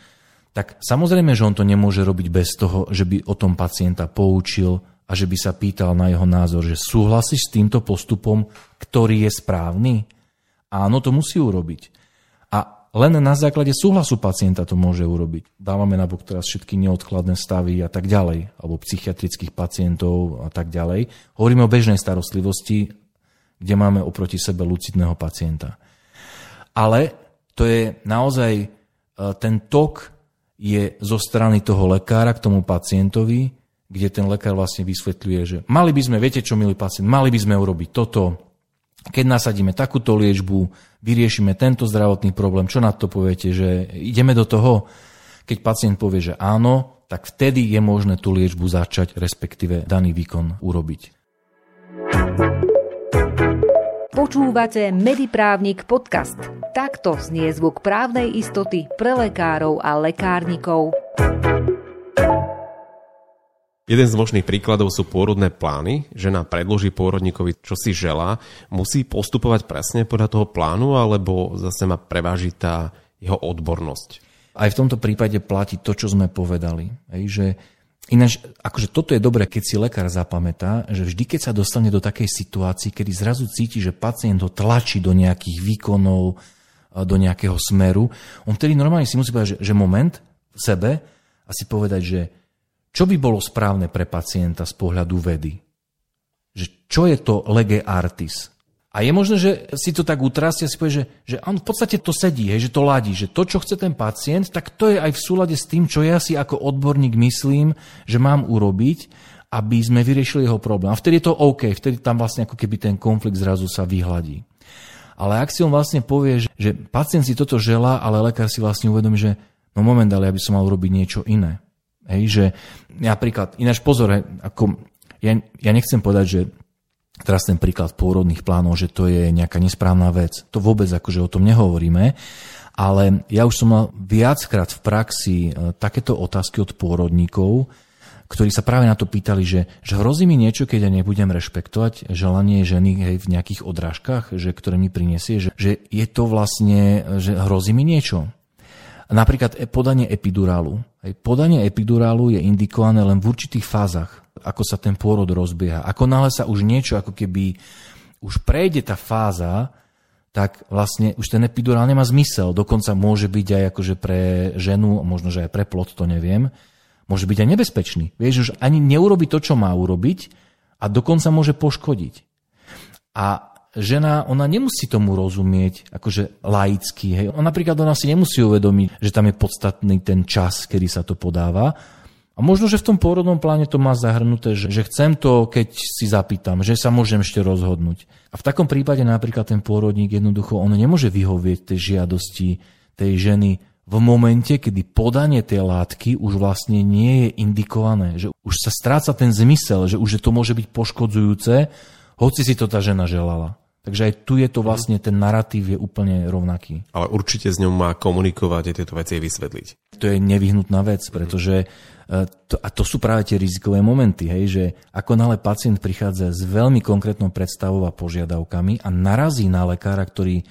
tak 0.56 0.80
samozrejme, 0.80 1.36
že 1.36 1.44
on 1.44 1.54
to 1.54 1.62
nemôže 1.62 2.00
robiť 2.02 2.26
bez 2.32 2.56
toho, 2.56 2.88
že 2.88 3.04
by 3.04 3.28
o 3.28 3.34
tom 3.36 3.54
pacienta 3.54 4.08
poučil, 4.08 4.80
a 5.06 5.12
že 5.14 5.30
by 5.30 5.36
sa 5.38 5.54
pýtal 5.54 5.94
na 5.94 6.10
jeho 6.10 6.26
názor, 6.26 6.66
že 6.66 6.74
súhlasíš 6.74 7.46
s 7.46 7.52
týmto 7.54 7.78
postupom, 7.82 8.50
ktorý 8.82 9.22
je 9.26 9.30
správny? 9.38 9.94
Áno, 10.66 10.98
to 10.98 11.14
musí 11.14 11.38
urobiť. 11.38 11.94
Len 12.96 13.12
na 13.20 13.36
základe 13.36 13.76
súhlasu 13.76 14.16
pacienta 14.16 14.64
to 14.64 14.72
môže 14.72 15.04
urobiť. 15.04 15.60
Dávame 15.60 16.00
na 16.00 16.08
bok 16.08 16.24
teraz 16.24 16.48
všetky 16.48 16.80
neodkladné 16.80 17.36
stavy 17.36 17.84
a 17.84 17.92
tak 17.92 18.08
ďalej, 18.08 18.56
alebo 18.56 18.80
psychiatrických 18.80 19.52
pacientov 19.52 20.40
a 20.40 20.48
tak 20.48 20.72
ďalej. 20.72 21.12
Hovoríme 21.36 21.60
o 21.60 21.68
bežnej 21.68 22.00
starostlivosti, 22.00 22.88
kde 23.60 23.74
máme 23.76 24.00
oproti 24.00 24.40
sebe 24.40 24.64
lucidného 24.64 25.12
pacienta. 25.12 25.76
Ale 26.72 27.12
to 27.52 27.68
je 27.68 28.00
naozaj, 28.08 28.52
e, 28.64 28.66
ten 29.36 29.68
tok 29.68 30.08
je 30.56 30.96
zo 30.96 31.20
strany 31.20 31.60
toho 31.60 31.84
lekára 31.92 32.32
k 32.32 32.48
tomu 32.48 32.64
pacientovi, 32.64 33.52
kde 33.92 34.08
ten 34.08 34.24
lekár 34.24 34.56
vlastne 34.56 34.88
vysvetľuje, 34.88 35.40
že 35.44 35.58
mali 35.68 35.92
by 35.92 36.00
sme, 36.00 36.16
viete 36.16 36.40
čo, 36.40 36.56
milý 36.56 36.72
pacient, 36.72 37.04
mali 37.04 37.28
by 37.28 37.38
sme 37.44 37.60
urobiť 37.60 37.88
toto, 37.92 38.40
keď 39.06 39.24
nasadíme 39.38 39.70
takúto 39.76 40.18
liečbu, 40.18 40.58
vyriešime 41.06 41.54
tento 41.54 41.86
zdravotný 41.86 42.34
problém, 42.34 42.66
čo 42.66 42.82
na 42.82 42.90
to 42.90 43.06
poviete, 43.06 43.54
že 43.54 43.86
ideme 43.94 44.34
do 44.34 44.42
toho, 44.42 44.90
keď 45.46 45.58
pacient 45.62 45.96
povie, 46.02 46.34
že 46.34 46.34
áno, 46.34 47.06
tak 47.06 47.30
vtedy 47.30 47.62
je 47.70 47.78
možné 47.78 48.18
tú 48.18 48.34
liečbu 48.34 48.66
začať, 48.66 49.14
respektíve 49.14 49.86
daný 49.86 50.10
výkon 50.10 50.58
urobiť. 50.58 51.14
Počúvate 54.10 54.90
Mediprávnik 54.90 55.86
podcast. 55.86 56.34
Takto 56.74 57.14
znie 57.14 57.54
zvuk 57.54 57.78
právnej 57.78 58.34
istoty 58.34 58.90
pre 58.98 59.14
lekárov 59.14 59.78
a 59.78 59.94
lekárnikov. 60.02 61.05
Jeden 63.86 64.10
z 64.10 64.18
možných 64.18 64.42
príkladov 64.42 64.90
sú 64.90 65.06
pôrodné 65.06 65.46
plány. 65.46 66.10
Žena 66.10 66.42
predloží 66.42 66.90
pôrodníkovi, 66.90 67.62
čo 67.62 67.78
si 67.78 67.94
želá. 67.94 68.42
Musí 68.66 69.06
postupovať 69.06 69.70
presne 69.70 70.02
podľa 70.02 70.26
toho 70.26 70.46
plánu, 70.50 70.98
alebo 70.98 71.54
zase 71.54 71.86
má 71.86 71.94
prevážiť 71.94 72.54
tá 72.58 72.90
jeho 73.22 73.38
odbornosť? 73.38 74.26
Aj 74.58 74.66
v 74.66 74.78
tomto 74.82 74.98
prípade 74.98 75.38
platí 75.38 75.78
to, 75.78 75.94
čo 75.94 76.10
sme 76.10 76.26
povedali. 76.26 76.90
Hej, 77.14 77.24
že 77.30 77.46
Ináč, 78.06 78.38
akože 78.38 78.94
toto 78.94 79.18
je 79.18 79.22
dobré, 79.22 79.50
keď 79.50 79.62
si 79.66 79.74
lekár 79.74 80.06
zapamätá, 80.06 80.86
že 80.94 81.02
vždy, 81.02 81.26
keď 81.26 81.50
sa 81.50 81.52
dostane 81.54 81.90
do 81.90 81.98
takej 81.98 82.30
situácii, 82.30 82.94
kedy 82.94 83.10
zrazu 83.10 83.50
cíti, 83.50 83.82
že 83.82 83.90
pacient 83.90 84.38
ho 84.46 84.50
tlačí 84.50 85.02
do 85.02 85.10
nejakých 85.10 85.58
výkonov, 85.58 86.38
do 86.94 87.16
nejakého 87.18 87.58
smeru, 87.58 88.06
on 88.46 88.54
vtedy 88.54 88.78
normálne 88.78 89.10
si 89.10 89.18
musí 89.18 89.34
povedať, 89.34 89.58
že, 89.58 89.70
že 89.70 89.74
moment 89.74 90.14
v 90.54 90.60
sebe 90.62 90.90
a 91.42 91.50
si 91.50 91.66
povedať, 91.66 92.02
že 92.06 92.20
čo 92.96 93.04
by 93.04 93.20
bolo 93.20 93.44
správne 93.44 93.92
pre 93.92 94.08
pacienta 94.08 94.64
z 94.64 94.72
pohľadu 94.72 95.16
vedy? 95.20 95.52
Že 96.56 96.66
čo 96.88 97.02
je 97.04 97.16
to 97.20 97.44
lege 97.52 97.84
artis? 97.84 98.48
A 98.96 99.04
je 99.04 99.12
možné, 99.12 99.36
že 99.36 99.68
si 99.76 99.92
to 99.92 100.00
tak 100.00 100.24
utrastie 100.24 100.64
a 100.64 100.72
si 100.72 100.80
povie, 100.80 101.04
že, 101.04 101.04
že 101.28 101.36
on 101.44 101.60
v 101.60 101.66
podstate 101.68 102.00
to 102.00 102.16
sedí, 102.16 102.48
hej, 102.48 102.64
že 102.64 102.72
to 102.72 102.80
ladí, 102.80 103.12
že 103.12 103.28
to, 103.28 103.44
čo 103.44 103.60
chce 103.60 103.76
ten 103.76 103.92
pacient, 103.92 104.48
tak 104.48 104.72
to 104.72 104.88
je 104.88 104.96
aj 104.96 105.12
v 105.12 105.20
súlade 105.20 105.52
s 105.52 105.68
tým, 105.68 105.84
čo 105.84 106.00
ja 106.00 106.16
si 106.16 106.32
ako 106.32 106.56
odborník 106.56 107.12
myslím, 107.20 107.76
že 108.08 108.16
mám 108.16 108.48
urobiť, 108.48 109.12
aby 109.52 109.76
sme 109.84 110.00
vyriešili 110.00 110.48
jeho 110.48 110.56
problém. 110.56 110.88
A 110.88 110.96
vtedy 110.96 111.20
je 111.20 111.28
to 111.28 111.36
OK, 111.36 111.68
vtedy 111.76 112.00
tam 112.00 112.16
vlastne 112.16 112.48
ako 112.48 112.56
keby 112.56 112.80
ten 112.80 112.96
konflikt 112.96 113.36
zrazu 113.36 113.68
sa 113.68 113.84
vyhladí. 113.84 114.40
Ale 115.20 115.44
ak 115.44 115.52
si 115.52 115.60
on 115.60 115.68
vlastne 115.68 116.00
povie, 116.00 116.48
že 116.56 116.72
pacient 116.72 117.28
si 117.28 117.36
toto 117.36 117.60
želá, 117.60 118.00
ale 118.00 118.24
lekár 118.24 118.48
si 118.48 118.64
vlastne 118.64 118.88
uvedomí, 118.88 119.20
že 119.20 119.36
no 119.76 119.84
moment, 119.84 120.08
ale 120.08 120.32
ja 120.32 120.36
by 120.36 120.40
som 120.40 120.56
mal 120.56 120.64
urobiť 120.64 120.88
niečo 120.88 121.20
iné. 121.28 121.60
Hej, 122.06 122.22
že 122.30 122.44
napríklad, 123.02 123.58
ináč 123.58 123.82
pozor, 123.82 124.22
ako, 124.42 124.78
ja, 125.18 125.34
ja 125.58 125.70
nechcem 125.74 125.98
povedať, 125.98 126.26
že 126.26 126.40
teraz 127.24 127.48
ten 127.48 127.56
príklad 127.56 127.96
pôrodných 127.96 128.44
plánov, 128.44 128.76
že 128.76 128.92
to 128.92 129.08
je 129.08 129.32
nejaká 129.32 129.56
nesprávna 129.56 130.12
vec. 130.12 130.44
To 130.52 130.60
vôbec 130.60 130.86
akože 130.90 131.24
o 131.24 131.32
tom 131.32 131.42
nehovoríme, 131.48 132.14
ale 132.76 133.24
ja 133.32 133.48
už 133.48 133.54
som 133.56 133.68
mal 133.72 133.84
viackrát 133.96 134.68
v 134.68 134.82
praxi 134.84 135.36
e, 135.48 135.72
takéto 135.80 136.12
otázky 136.12 136.60
od 136.60 136.76
pôrodníkov, 136.76 137.72
ktorí 138.26 138.50
sa 138.50 138.66
práve 138.66 138.90
na 138.90 138.98
to 138.98 139.06
pýtali, 139.06 139.46
že, 139.46 139.70
že 139.80 139.96
hrozí 139.96 140.26
mi 140.26 140.34
niečo, 140.34 140.66
keď 140.66 140.90
ja 140.90 140.90
nebudem 140.92 141.30
rešpektovať 141.30 142.10
želanie 142.10 142.66
ženy 142.66 142.98
hej, 143.00 143.16
v 143.22 143.30
nejakých 143.32 143.62
odrážkach, 143.62 144.34
že, 144.34 144.50
ktoré 144.50 144.76
mi 144.76 144.90
prinesie, 144.90 145.38
že, 145.38 145.50
že 145.54 145.78
je 145.88 146.06
to 146.10 146.26
vlastne, 146.26 147.06
že 147.22 147.38
hrozí 147.38 147.70
mi 147.70 147.86
niečo. 147.86 148.28
Napríklad 149.06 149.54
e, 149.54 149.70
podanie 149.70 150.06
epidurálu. 150.10 150.82
Podanie 151.22 151.62
epidurálu 151.62 152.34
je 152.34 152.40
indikované 152.42 153.06
len 153.06 153.22
v 153.22 153.30
určitých 153.30 153.62
fázach, 153.62 154.10
ako 154.42 154.62
sa 154.66 154.76
ten 154.76 154.98
pôrod 154.98 155.30
rozbieha. 155.30 155.86
Ako 155.86 156.10
náhle 156.10 156.34
sa 156.34 156.46
už 156.50 156.66
niečo 156.66 156.98
ako 156.98 157.14
keby 157.14 157.54
už 158.18 158.42
prejde 158.42 158.82
tá 158.82 158.98
fáza, 158.98 159.70
tak 160.34 160.66
vlastne 160.68 161.16
už 161.16 161.32
ten 161.32 161.40
epidurál 161.46 161.88
nemá 161.88 162.04
zmysel. 162.04 162.52
Dokonca 162.52 162.92
môže 162.92 163.30
byť 163.30 163.48
aj 163.56 163.64
akože 163.72 163.94
pre 163.96 164.20
ženu, 164.60 165.00
možno 165.00 165.32
že 165.32 165.48
aj 165.48 165.50
pre 165.54 165.64
plod, 165.64 165.94
to 165.96 166.04
neviem, 166.04 166.52
môže 167.08 167.24
byť 167.24 167.38
aj 167.40 167.48
nebezpečný. 167.56 168.06
Vieš, 168.20 168.34
už 168.36 168.50
ani 168.60 168.82
neurobi 168.82 169.30
to, 169.30 169.40
čo 169.40 169.56
má 169.56 169.72
urobiť 169.72 170.28
a 170.82 170.92
dokonca 170.92 171.32
môže 171.32 171.56
poškodiť. 171.56 172.26
A 173.16 173.55
žena, 173.76 174.24
ona 174.26 174.48
nemusí 174.48 174.88
tomu 174.88 175.14
rozumieť 175.14 175.92
akože 175.92 176.42
laicky. 176.42 177.08
Hej. 177.14 177.26
On 177.32 177.44
napríklad 177.44 177.76
ona 177.78 177.92
si 177.92 178.08
nemusí 178.08 178.40
uvedomiť, 178.40 178.98
že 178.98 179.14
tam 179.14 179.28
je 179.28 179.34
podstatný 179.36 179.96
ten 180.00 180.24
čas, 180.24 180.64
kedy 180.64 180.88
sa 180.88 181.04
to 181.04 181.14
podáva. 181.14 181.76
A 182.36 182.44
možno, 182.44 182.68
že 182.68 182.76
v 182.76 182.92
tom 182.92 182.98
pôrodnom 183.00 183.40
pláne 183.40 183.64
to 183.64 183.80
má 183.80 183.96
zahrnuté, 183.96 184.52
že, 184.52 184.68
že 184.68 184.84
chcem 184.84 185.16
to, 185.16 185.48
keď 185.48 185.72
si 185.72 186.04
zapýtam, 186.04 186.60
že 186.60 186.76
sa 186.76 186.92
môžem 186.92 187.24
ešte 187.24 187.40
rozhodnúť. 187.40 188.04
A 188.28 188.36
v 188.36 188.44
takom 188.44 188.68
prípade 188.68 189.00
napríklad 189.08 189.48
ten 189.48 189.64
pôrodník 189.64 190.12
jednoducho, 190.12 190.60
on 190.60 190.76
nemôže 190.76 191.08
vyhovieť 191.08 191.72
tej 191.72 191.96
žiadosti 191.96 192.60
tej 192.96 193.12
ženy 193.16 193.60
v 193.86 193.96
momente, 194.02 194.58
kedy 194.58 194.82
podanie 194.82 195.46
tej 195.46 195.62
látky 195.62 196.18
už 196.18 196.42
vlastne 196.42 196.82
nie 196.82 197.28
je 197.28 197.28
indikované, 197.38 198.18
že 198.18 198.34
už 198.42 198.54
sa 198.58 198.70
stráca 198.74 199.14
ten 199.14 199.30
zmysel, 199.30 199.86
že 199.86 199.96
už 199.96 200.18
to 200.18 200.34
môže 200.34 200.58
byť 200.58 200.66
poškodzujúce, 200.74 201.54
hoci 202.18 202.40
si 202.42 202.54
to 202.58 202.66
tá 202.66 202.82
žena 202.82 203.06
želala. 203.06 203.60
Takže 203.86 204.02
aj 204.10 204.12
tu 204.26 204.34
je 204.42 204.50
to 204.50 204.66
vlastne, 204.66 204.98
ten 204.98 205.14
narratív 205.14 205.70
je 205.70 205.78
úplne 205.78 206.26
rovnaký. 206.26 206.82
Ale 206.90 207.06
určite 207.06 207.54
s 207.54 207.62
ňou 207.62 207.70
má 207.70 207.94
komunikovať 207.94 208.64
a 208.66 208.76
tieto 208.82 208.98
veci 208.98 209.22
vysvetliť. 209.22 209.94
To 210.02 210.10
je 210.10 210.18
nevyhnutná 210.18 210.82
vec, 210.82 211.06
pretože 211.06 211.62
e, 211.62 211.66
to, 212.50 212.58
a 212.58 212.68
to 212.74 212.82
sú 212.82 212.98
práve 212.98 213.30
tie 213.30 213.38
rizikové 213.38 213.78
momenty, 213.86 214.26
hej, 214.26 214.44
že 214.50 214.64
ako 214.90 215.14
nále 215.14 215.38
pacient 215.38 215.78
prichádza 215.78 216.34
s 216.34 216.42
veľmi 216.42 216.82
konkrétnou 216.82 217.30
predstavou 217.30 217.86
a 217.86 217.94
požiadavkami 217.94 218.82
a 218.82 218.90
narazí 218.90 219.46
na 219.46 219.62
lekára, 219.62 220.02
ktorý 220.02 220.42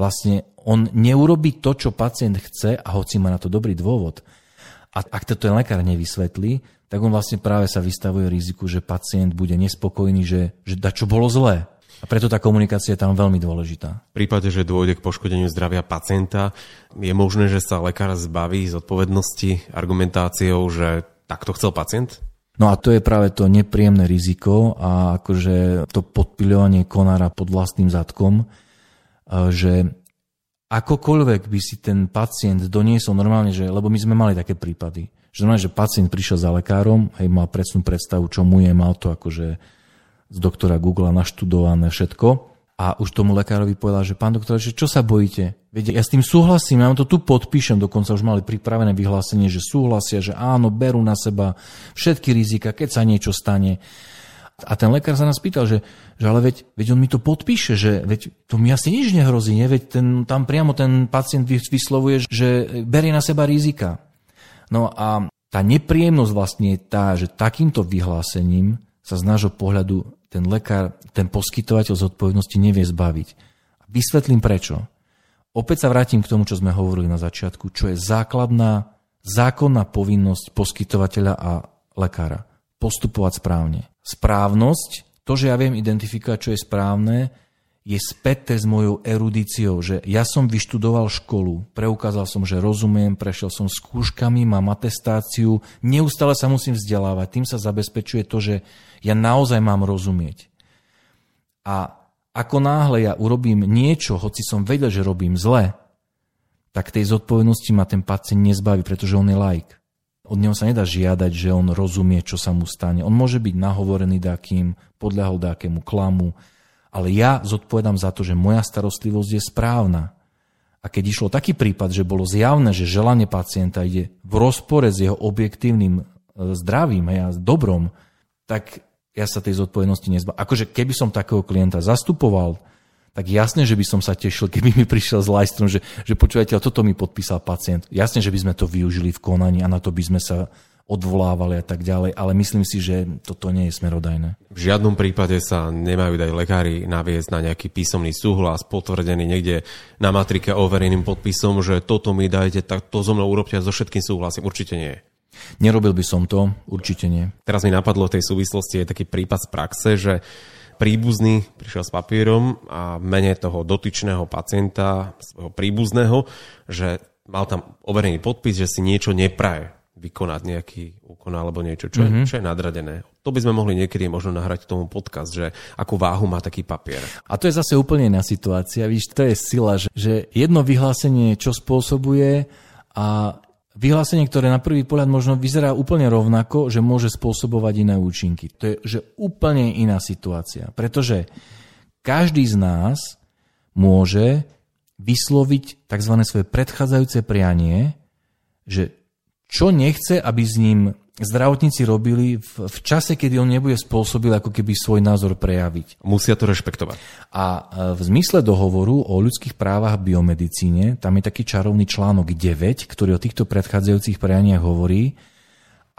vlastne 0.00 0.48
on 0.64 0.88
neurobi 0.88 1.60
to, 1.60 1.76
čo 1.76 1.92
pacient 1.92 2.40
chce 2.40 2.72
a 2.72 2.88
hoci 2.96 3.20
má 3.20 3.28
na 3.28 3.36
to 3.36 3.52
dobrý 3.52 3.76
dôvod. 3.76 4.24
A 4.96 5.04
ak 5.04 5.28
to 5.28 5.36
ten 5.36 5.52
lekár 5.52 5.84
nevysvetlí, 5.84 6.64
tak 6.88 7.04
on 7.04 7.12
vlastne 7.12 7.36
práve 7.36 7.68
sa 7.68 7.84
vystavuje 7.84 8.32
riziku, 8.32 8.64
že 8.64 8.80
pacient 8.80 9.36
bude 9.36 9.52
nespokojný, 9.60 10.24
že, 10.24 10.56
že 10.64 10.80
da 10.80 10.88
čo 10.88 11.04
bolo 11.04 11.28
zlé. 11.28 11.68
A 11.98 12.06
preto 12.06 12.30
tá 12.30 12.38
komunikácia 12.38 12.94
je 12.94 13.02
tam 13.02 13.18
veľmi 13.18 13.42
dôležitá. 13.42 14.06
V 14.14 14.22
prípade, 14.22 14.54
že 14.54 14.62
dôjde 14.62 14.98
k 14.98 15.04
poškodeniu 15.04 15.50
zdravia 15.50 15.82
pacienta, 15.82 16.54
je 16.94 17.10
možné, 17.10 17.50
že 17.50 17.58
sa 17.58 17.82
lekár 17.82 18.14
zbaví 18.14 18.62
z 18.70 18.78
odpovednosti 18.78 19.74
argumentáciou, 19.74 20.62
že 20.70 21.02
takto 21.26 21.50
chcel 21.58 21.74
pacient? 21.74 22.22
No 22.58 22.70
a 22.70 22.78
to 22.78 22.90
je 22.90 22.98
práve 22.98 23.30
to 23.30 23.46
nepríjemné 23.46 24.10
riziko 24.10 24.74
a 24.74 25.22
akože 25.22 25.86
to 25.94 26.02
podpilovanie 26.02 26.86
konára 26.90 27.30
pod 27.30 27.54
vlastným 27.54 27.86
zadkom, 27.86 28.42
e, 28.42 28.44
že 29.54 29.86
akokoľvek 30.66 31.46
by 31.46 31.60
si 31.62 31.78
ten 31.78 32.10
pacient 32.10 32.66
doniesol 32.66 33.14
normálne, 33.14 33.54
že, 33.54 33.70
lebo 33.70 33.86
my 33.86 33.98
sme 33.98 34.14
mali 34.18 34.34
také 34.34 34.58
prípady, 34.58 35.06
že 35.30 35.46
normálne, 35.46 35.66
že 35.66 35.70
pacient 35.70 36.10
prišiel 36.10 36.38
za 36.38 36.50
lekárom, 36.50 37.14
hej, 37.22 37.30
mal 37.30 37.46
presnú 37.46 37.86
predstavu, 37.86 38.26
čo 38.26 38.42
mu 38.42 38.58
je, 38.58 38.74
mal 38.74 38.98
to 38.98 39.14
akože 39.14 39.77
z 40.28 40.38
doktora 40.38 40.76
Google 40.76 41.12
naštudované 41.12 41.88
všetko 41.88 42.48
a 42.78 42.94
už 43.02 43.10
tomu 43.10 43.34
lekárovi 43.34 43.74
povedal, 43.74 44.06
že 44.06 44.14
pán 44.14 44.38
doktor, 44.38 44.62
že 44.62 44.70
čo 44.70 44.86
sa 44.86 45.02
bojíte? 45.02 45.58
Viete, 45.74 45.90
ja 45.90 45.98
s 45.98 46.14
tým 46.14 46.22
súhlasím, 46.22 46.78
ja 46.78 46.86
vám 46.86 47.00
to 47.02 47.10
tu 47.10 47.18
podpíšem, 47.18 47.74
dokonca 47.74 48.14
už 48.14 48.22
mali 48.22 48.46
pripravené 48.46 48.94
vyhlásenie, 48.94 49.50
že 49.50 49.58
súhlasia, 49.58 50.22
že 50.22 50.30
áno, 50.30 50.70
berú 50.70 51.02
na 51.02 51.18
seba 51.18 51.58
všetky 51.98 52.30
rizika, 52.30 52.70
keď 52.70 52.88
sa 52.94 53.02
niečo 53.02 53.34
stane. 53.34 53.82
A 54.62 54.74
ten 54.74 54.90
lekár 54.90 55.14
sa 55.14 55.26
nás 55.26 55.38
pýtal, 55.38 55.66
že, 55.70 55.82
že 56.18 56.26
ale 56.26 56.42
veď, 56.42 56.66
veď 56.74 56.86
on 56.94 56.98
mi 57.02 57.06
to 57.10 57.22
podpíše, 57.22 57.78
že 57.78 58.02
veď 58.02 58.30
to 58.50 58.58
mi 58.58 58.74
asi 58.74 58.90
nič 58.90 59.14
nehrozí, 59.14 59.54
ne? 59.54 59.70
veď 59.70 59.82
ten, 59.86 60.06
tam 60.26 60.46
priamo 60.46 60.74
ten 60.74 61.06
pacient 61.06 61.46
vyslovuje, 61.46 62.26
že 62.26 62.66
berie 62.82 63.14
na 63.14 63.22
seba 63.22 63.46
rizika. 63.46 64.02
No 64.70 64.90
a 64.90 65.30
tá 65.50 65.60
nepríjemnosť 65.62 66.32
vlastne 66.34 66.74
je 66.74 66.78
tá, 66.78 67.14
že 67.14 67.30
takýmto 67.30 67.86
vyhlásením 67.86 68.82
sa 69.02 69.14
z 69.14 69.24
nášho 69.24 69.54
pohľadu 69.54 70.17
ten 70.28 70.44
lekár, 70.44 70.96
ten 71.16 71.28
poskytovateľ 71.32 71.94
zodpovednosti 71.96 72.56
nevie 72.60 72.84
zbaviť. 72.84 73.28
Vysvetlím 73.88 74.44
prečo. 74.44 74.84
Opäť 75.56 75.84
sa 75.84 75.90
vrátim 75.90 76.20
k 76.20 76.30
tomu, 76.30 76.44
čo 76.44 76.60
sme 76.60 76.70
hovorili 76.70 77.08
na 77.08 77.16
začiatku, 77.16 77.72
čo 77.72 77.88
je 77.90 77.96
základná, 77.96 78.94
zákonná 79.24 79.88
povinnosť 79.88 80.52
poskytovateľa 80.52 81.34
a 81.34 81.52
lekára. 81.96 82.44
Postupovať 82.78 83.42
správne. 83.42 83.80
Správnosť, 84.04 85.24
to, 85.26 85.32
že 85.34 85.50
ja 85.50 85.56
viem 85.58 85.74
identifikovať, 85.74 86.38
čo 86.38 86.50
je 86.54 86.60
správne, 86.62 87.32
je 87.88 87.96
späté 87.96 88.52
s 88.60 88.68
mojou 88.68 89.00
erudíciou, 89.00 89.80
že 89.80 90.04
ja 90.04 90.20
som 90.20 90.44
vyštudoval 90.44 91.08
školu, 91.08 91.72
preukázal 91.72 92.28
som, 92.28 92.44
že 92.44 92.60
rozumiem, 92.60 93.16
prešiel 93.16 93.48
som 93.48 93.64
skúškami, 93.64 94.44
mám 94.44 94.68
atestáciu, 94.68 95.64
neustále 95.80 96.36
sa 96.36 96.52
musím 96.52 96.76
vzdelávať, 96.76 97.26
tým 97.32 97.46
sa 97.48 97.56
zabezpečuje 97.56 98.28
to, 98.28 98.44
že 98.44 98.54
ja 99.00 99.16
naozaj 99.16 99.64
mám 99.64 99.88
rozumieť. 99.88 100.52
A 101.64 101.96
ako 102.36 102.60
náhle 102.60 103.08
ja 103.08 103.16
urobím 103.16 103.64
niečo, 103.64 104.20
hoci 104.20 104.44
som 104.44 104.68
vedel, 104.68 104.92
že 104.92 105.00
robím 105.00 105.40
zle, 105.40 105.72
tak 106.76 106.92
tej 106.92 107.08
zodpovednosti 107.08 107.72
ma 107.72 107.88
ten 107.88 108.04
pacient 108.04 108.44
nezbaví, 108.44 108.84
pretože 108.84 109.16
on 109.16 109.32
je 109.32 109.38
laik. 109.40 109.80
Od 110.28 110.36
neho 110.36 110.52
sa 110.52 110.68
nedá 110.68 110.84
žiadať, 110.84 111.32
že 111.32 111.56
on 111.56 111.72
rozumie, 111.72 112.20
čo 112.20 112.36
sa 112.36 112.52
mu 112.52 112.68
stane. 112.68 113.00
On 113.00 113.16
môže 113.16 113.40
byť 113.40 113.54
nahovorený 113.56 114.20
dákým, 114.20 114.76
podľahol 115.00 115.40
dákému 115.40 115.80
klamu, 115.80 116.36
ale 116.98 117.14
ja 117.14 117.38
zodpovedám 117.46 117.94
za 117.94 118.10
to, 118.10 118.26
že 118.26 118.34
moja 118.34 118.58
starostlivosť 118.66 119.30
je 119.38 119.42
správna. 119.46 120.18
A 120.82 120.90
keď 120.90 121.14
išlo 121.14 121.30
taký 121.30 121.54
prípad, 121.54 121.94
že 121.94 122.02
bolo 122.02 122.26
zjavné, 122.26 122.74
že 122.74 122.90
želanie 122.90 123.30
pacienta 123.30 123.86
ide 123.86 124.10
v 124.26 124.34
rozpore 124.34 124.90
s 124.90 124.98
jeho 124.98 125.14
objektívnym 125.14 126.02
e, 126.02 126.04
zdravím 126.58 127.06
a 127.06 127.30
dobrom, 127.30 127.94
tak 128.50 128.82
ja 129.14 129.30
sa 129.30 129.38
tej 129.38 129.62
zodpovednosti 129.62 130.10
nezbavím. 130.10 130.42
Akože 130.42 130.66
keby 130.66 130.90
som 130.90 131.14
takého 131.14 131.46
klienta 131.46 131.78
zastupoval, 131.78 132.58
tak 133.14 133.30
jasne, 133.30 133.62
že 133.66 133.78
by 133.78 133.86
som 133.86 134.00
sa 134.02 134.18
tešil, 134.18 134.50
keby 134.54 134.74
mi 134.74 134.82
prišiel 134.82 135.22
s 135.22 135.30
lajstrom, 135.30 135.70
že, 135.70 135.78
že 136.02 136.18
počúvajte, 136.18 136.58
toto 136.58 136.82
mi 136.82 136.98
podpísal 136.98 137.38
pacient. 137.38 137.86
Jasne, 137.94 138.18
že 138.18 138.34
by 138.34 138.38
sme 138.42 138.54
to 138.58 138.66
využili 138.66 139.14
v 139.14 139.22
konaní 139.22 139.62
a 139.62 139.70
na 139.70 139.78
to 139.78 139.94
by 139.94 140.02
sme 140.02 140.18
sa 140.18 140.50
odvolávali 140.88 141.60
a 141.60 141.64
tak 141.64 141.84
ďalej, 141.84 142.16
ale 142.16 142.32
myslím 142.32 142.64
si, 142.64 142.80
že 142.80 143.04
toto 143.20 143.52
nie 143.52 143.68
je 143.68 143.76
smerodajné. 143.76 144.40
V 144.48 144.58
žiadnom 144.58 144.96
prípade 144.96 145.36
sa 145.44 145.68
nemajú 145.68 146.16
dať 146.16 146.30
lekári 146.32 146.88
naviesť 146.88 147.28
na 147.28 147.44
nejaký 147.44 147.68
písomný 147.68 148.16
súhlas 148.16 148.64
potvrdený 148.64 149.28
niekde 149.28 149.68
na 150.00 150.08
matrike 150.10 150.48
overeným 150.50 151.04
podpisom, 151.04 151.60
že 151.60 151.84
toto 151.84 152.16
mi 152.16 152.32
dajte, 152.32 152.64
tak 152.64 152.88
to 152.88 153.04
so 153.04 153.12
mnou 153.12 153.28
urobte 153.28 153.60
so 153.60 153.68
všetkým 153.68 154.00
súhlasím. 154.00 154.48
Určite 154.48 154.74
nie. 154.80 154.96
Nerobil 155.60 155.92
by 155.92 156.02
som 156.02 156.24
to, 156.24 156.56
určite 156.66 157.06
nie. 157.06 157.28
Teraz 157.44 157.62
mi 157.62 157.70
napadlo 157.70 158.08
v 158.08 158.18
tej 158.18 158.24
súvislosti 158.24 158.82
je 158.82 158.90
taký 158.90 159.04
prípad 159.04 159.44
z 159.44 159.48
praxe, 159.52 159.90
že 159.94 160.14
príbuzný 160.80 161.44
prišiel 161.60 161.84
s 161.84 161.92
papierom 161.92 162.64
a 162.66 162.96
mene 162.96 163.36
toho 163.36 163.60
dotyčného 163.62 164.24
pacienta, 164.24 165.14
svojho 165.20 165.52
príbuzného, 165.52 166.24
že 166.66 166.98
mal 167.28 167.44
tam 167.44 167.76
overený 167.84 168.24
podpis, 168.24 168.56
že 168.56 168.66
si 168.66 168.80
niečo 168.80 169.12
nepraje 169.12 169.77
vykonať 169.98 170.40
nejaký 170.46 170.84
úkon 171.04 171.34
alebo 171.34 171.60
niečo, 171.60 171.90
čo, 171.90 172.06
mm-hmm. 172.06 172.14
je, 172.14 172.22
mhm. 172.22 172.28
čo 172.30 172.36
je 172.38 172.44
nadradené. 172.46 172.94
To 173.26 173.34
by 173.34 173.42
sme 173.42 173.52
mohli 173.52 173.74
niekedy 173.76 174.06
možno 174.06 174.32
nahrať 174.32 174.64
tomu 174.64 174.86
podcast, 174.86 175.34
že 175.34 175.50
akú 175.76 175.98
váhu 175.98 176.24
má 176.30 176.38
taký 176.38 176.62
papier. 176.64 177.02
A 177.28 177.36
to 177.36 177.50
je 177.50 177.58
zase 177.58 177.74
úplne 177.76 178.08
iná 178.08 178.22
situácia. 178.24 178.88
Víš, 178.88 179.12
to 179.12 179.26
je 179.26 179.34
sila, 179.36 179.76
že, 179.76 179.90
že 179.92 180.30
jedno 180.32 180.64
vyhlásenie 180.64 181.36
čo 181.36 181.52
spôsobuje 181.52 182.48
a 182.96 183.36
vyhlásenie, 183.78 184.26
ktoré 184.26 184.50
na 184.50 184.58
prvý 184.58 184.82
pohľad 184.82 185.06
možno 185.06 185.34
vyzerá 185.38 185.70
úplne 185.70 186.10
rovnako, 186.10 186.66
že 186.66 186.82
môže 186.82 187.12
spôsobovať 187.14 187.74
iné 187.86 187.94
účinky. 187.94 188.50
To 188.58 188.64
je 188.64 188.74
že 188.82 188.98
úplne 189.14 189.70
iná 189.78 190.02
situácia. 190.02 190.74
Pretože 190.74 191.30
každý 192.02 192.42
z 192.42 192.58
nás 192.58 192.98
môže 193.78 194.42
vysloviť 194.98 195.86
tzv. 195.86 196.14
svoje 196.26 196.44
predchádzajúce 196.50 197.22
prianie, 197.22 197.94
že 198.66 198.97
čo 199.48 199.72
nechce, 199.72 200.20
aby 200.20 200.42
s 200.44 200.54
ním 200.60 200.92
zdravotníci 201.18 201.82
robili 201.82 202.38
v, 202.38 202.70
v 202.70 202.78
čase, 202.82 203.18
kedy 203.18 203.42
on 203.42 203.50
nebude 203.50 203.74
spôsobil 203.74 204.30
ako 204.30 204.54
keby 204.54 204.72
svoj 204.76 205.00
názor 205.02 205.34
prejaviť. 205.34 205.98
Musia 206.06 206.38
to 206.38 206.46
rešpektovať. 206.46 206.96
A 207.34 207.46
e, 207.46 207.62
v 207.98 208.00
zmysle 208.06 208.40
dohovoru 208.40 209.02
o 209.02 209.14
ľudských 209.18 209.58
právach 209.58 209.98
v 209.98 210.14
biomedicíne, 210.14 210.94
tam 211.02 211.18
je 211.18 211.26
taký 211.26 211.42
čarovný 211.42 211.84
článok 211.90 212.30
9, 212.30 212.86
ktorý 212.86 213.18
o 213.18 213.22
týchto 213.22 213.44
predchádzajúcich 213.50 214.22
prianiach 214.22 214.62
hovorí. 214.62 215.18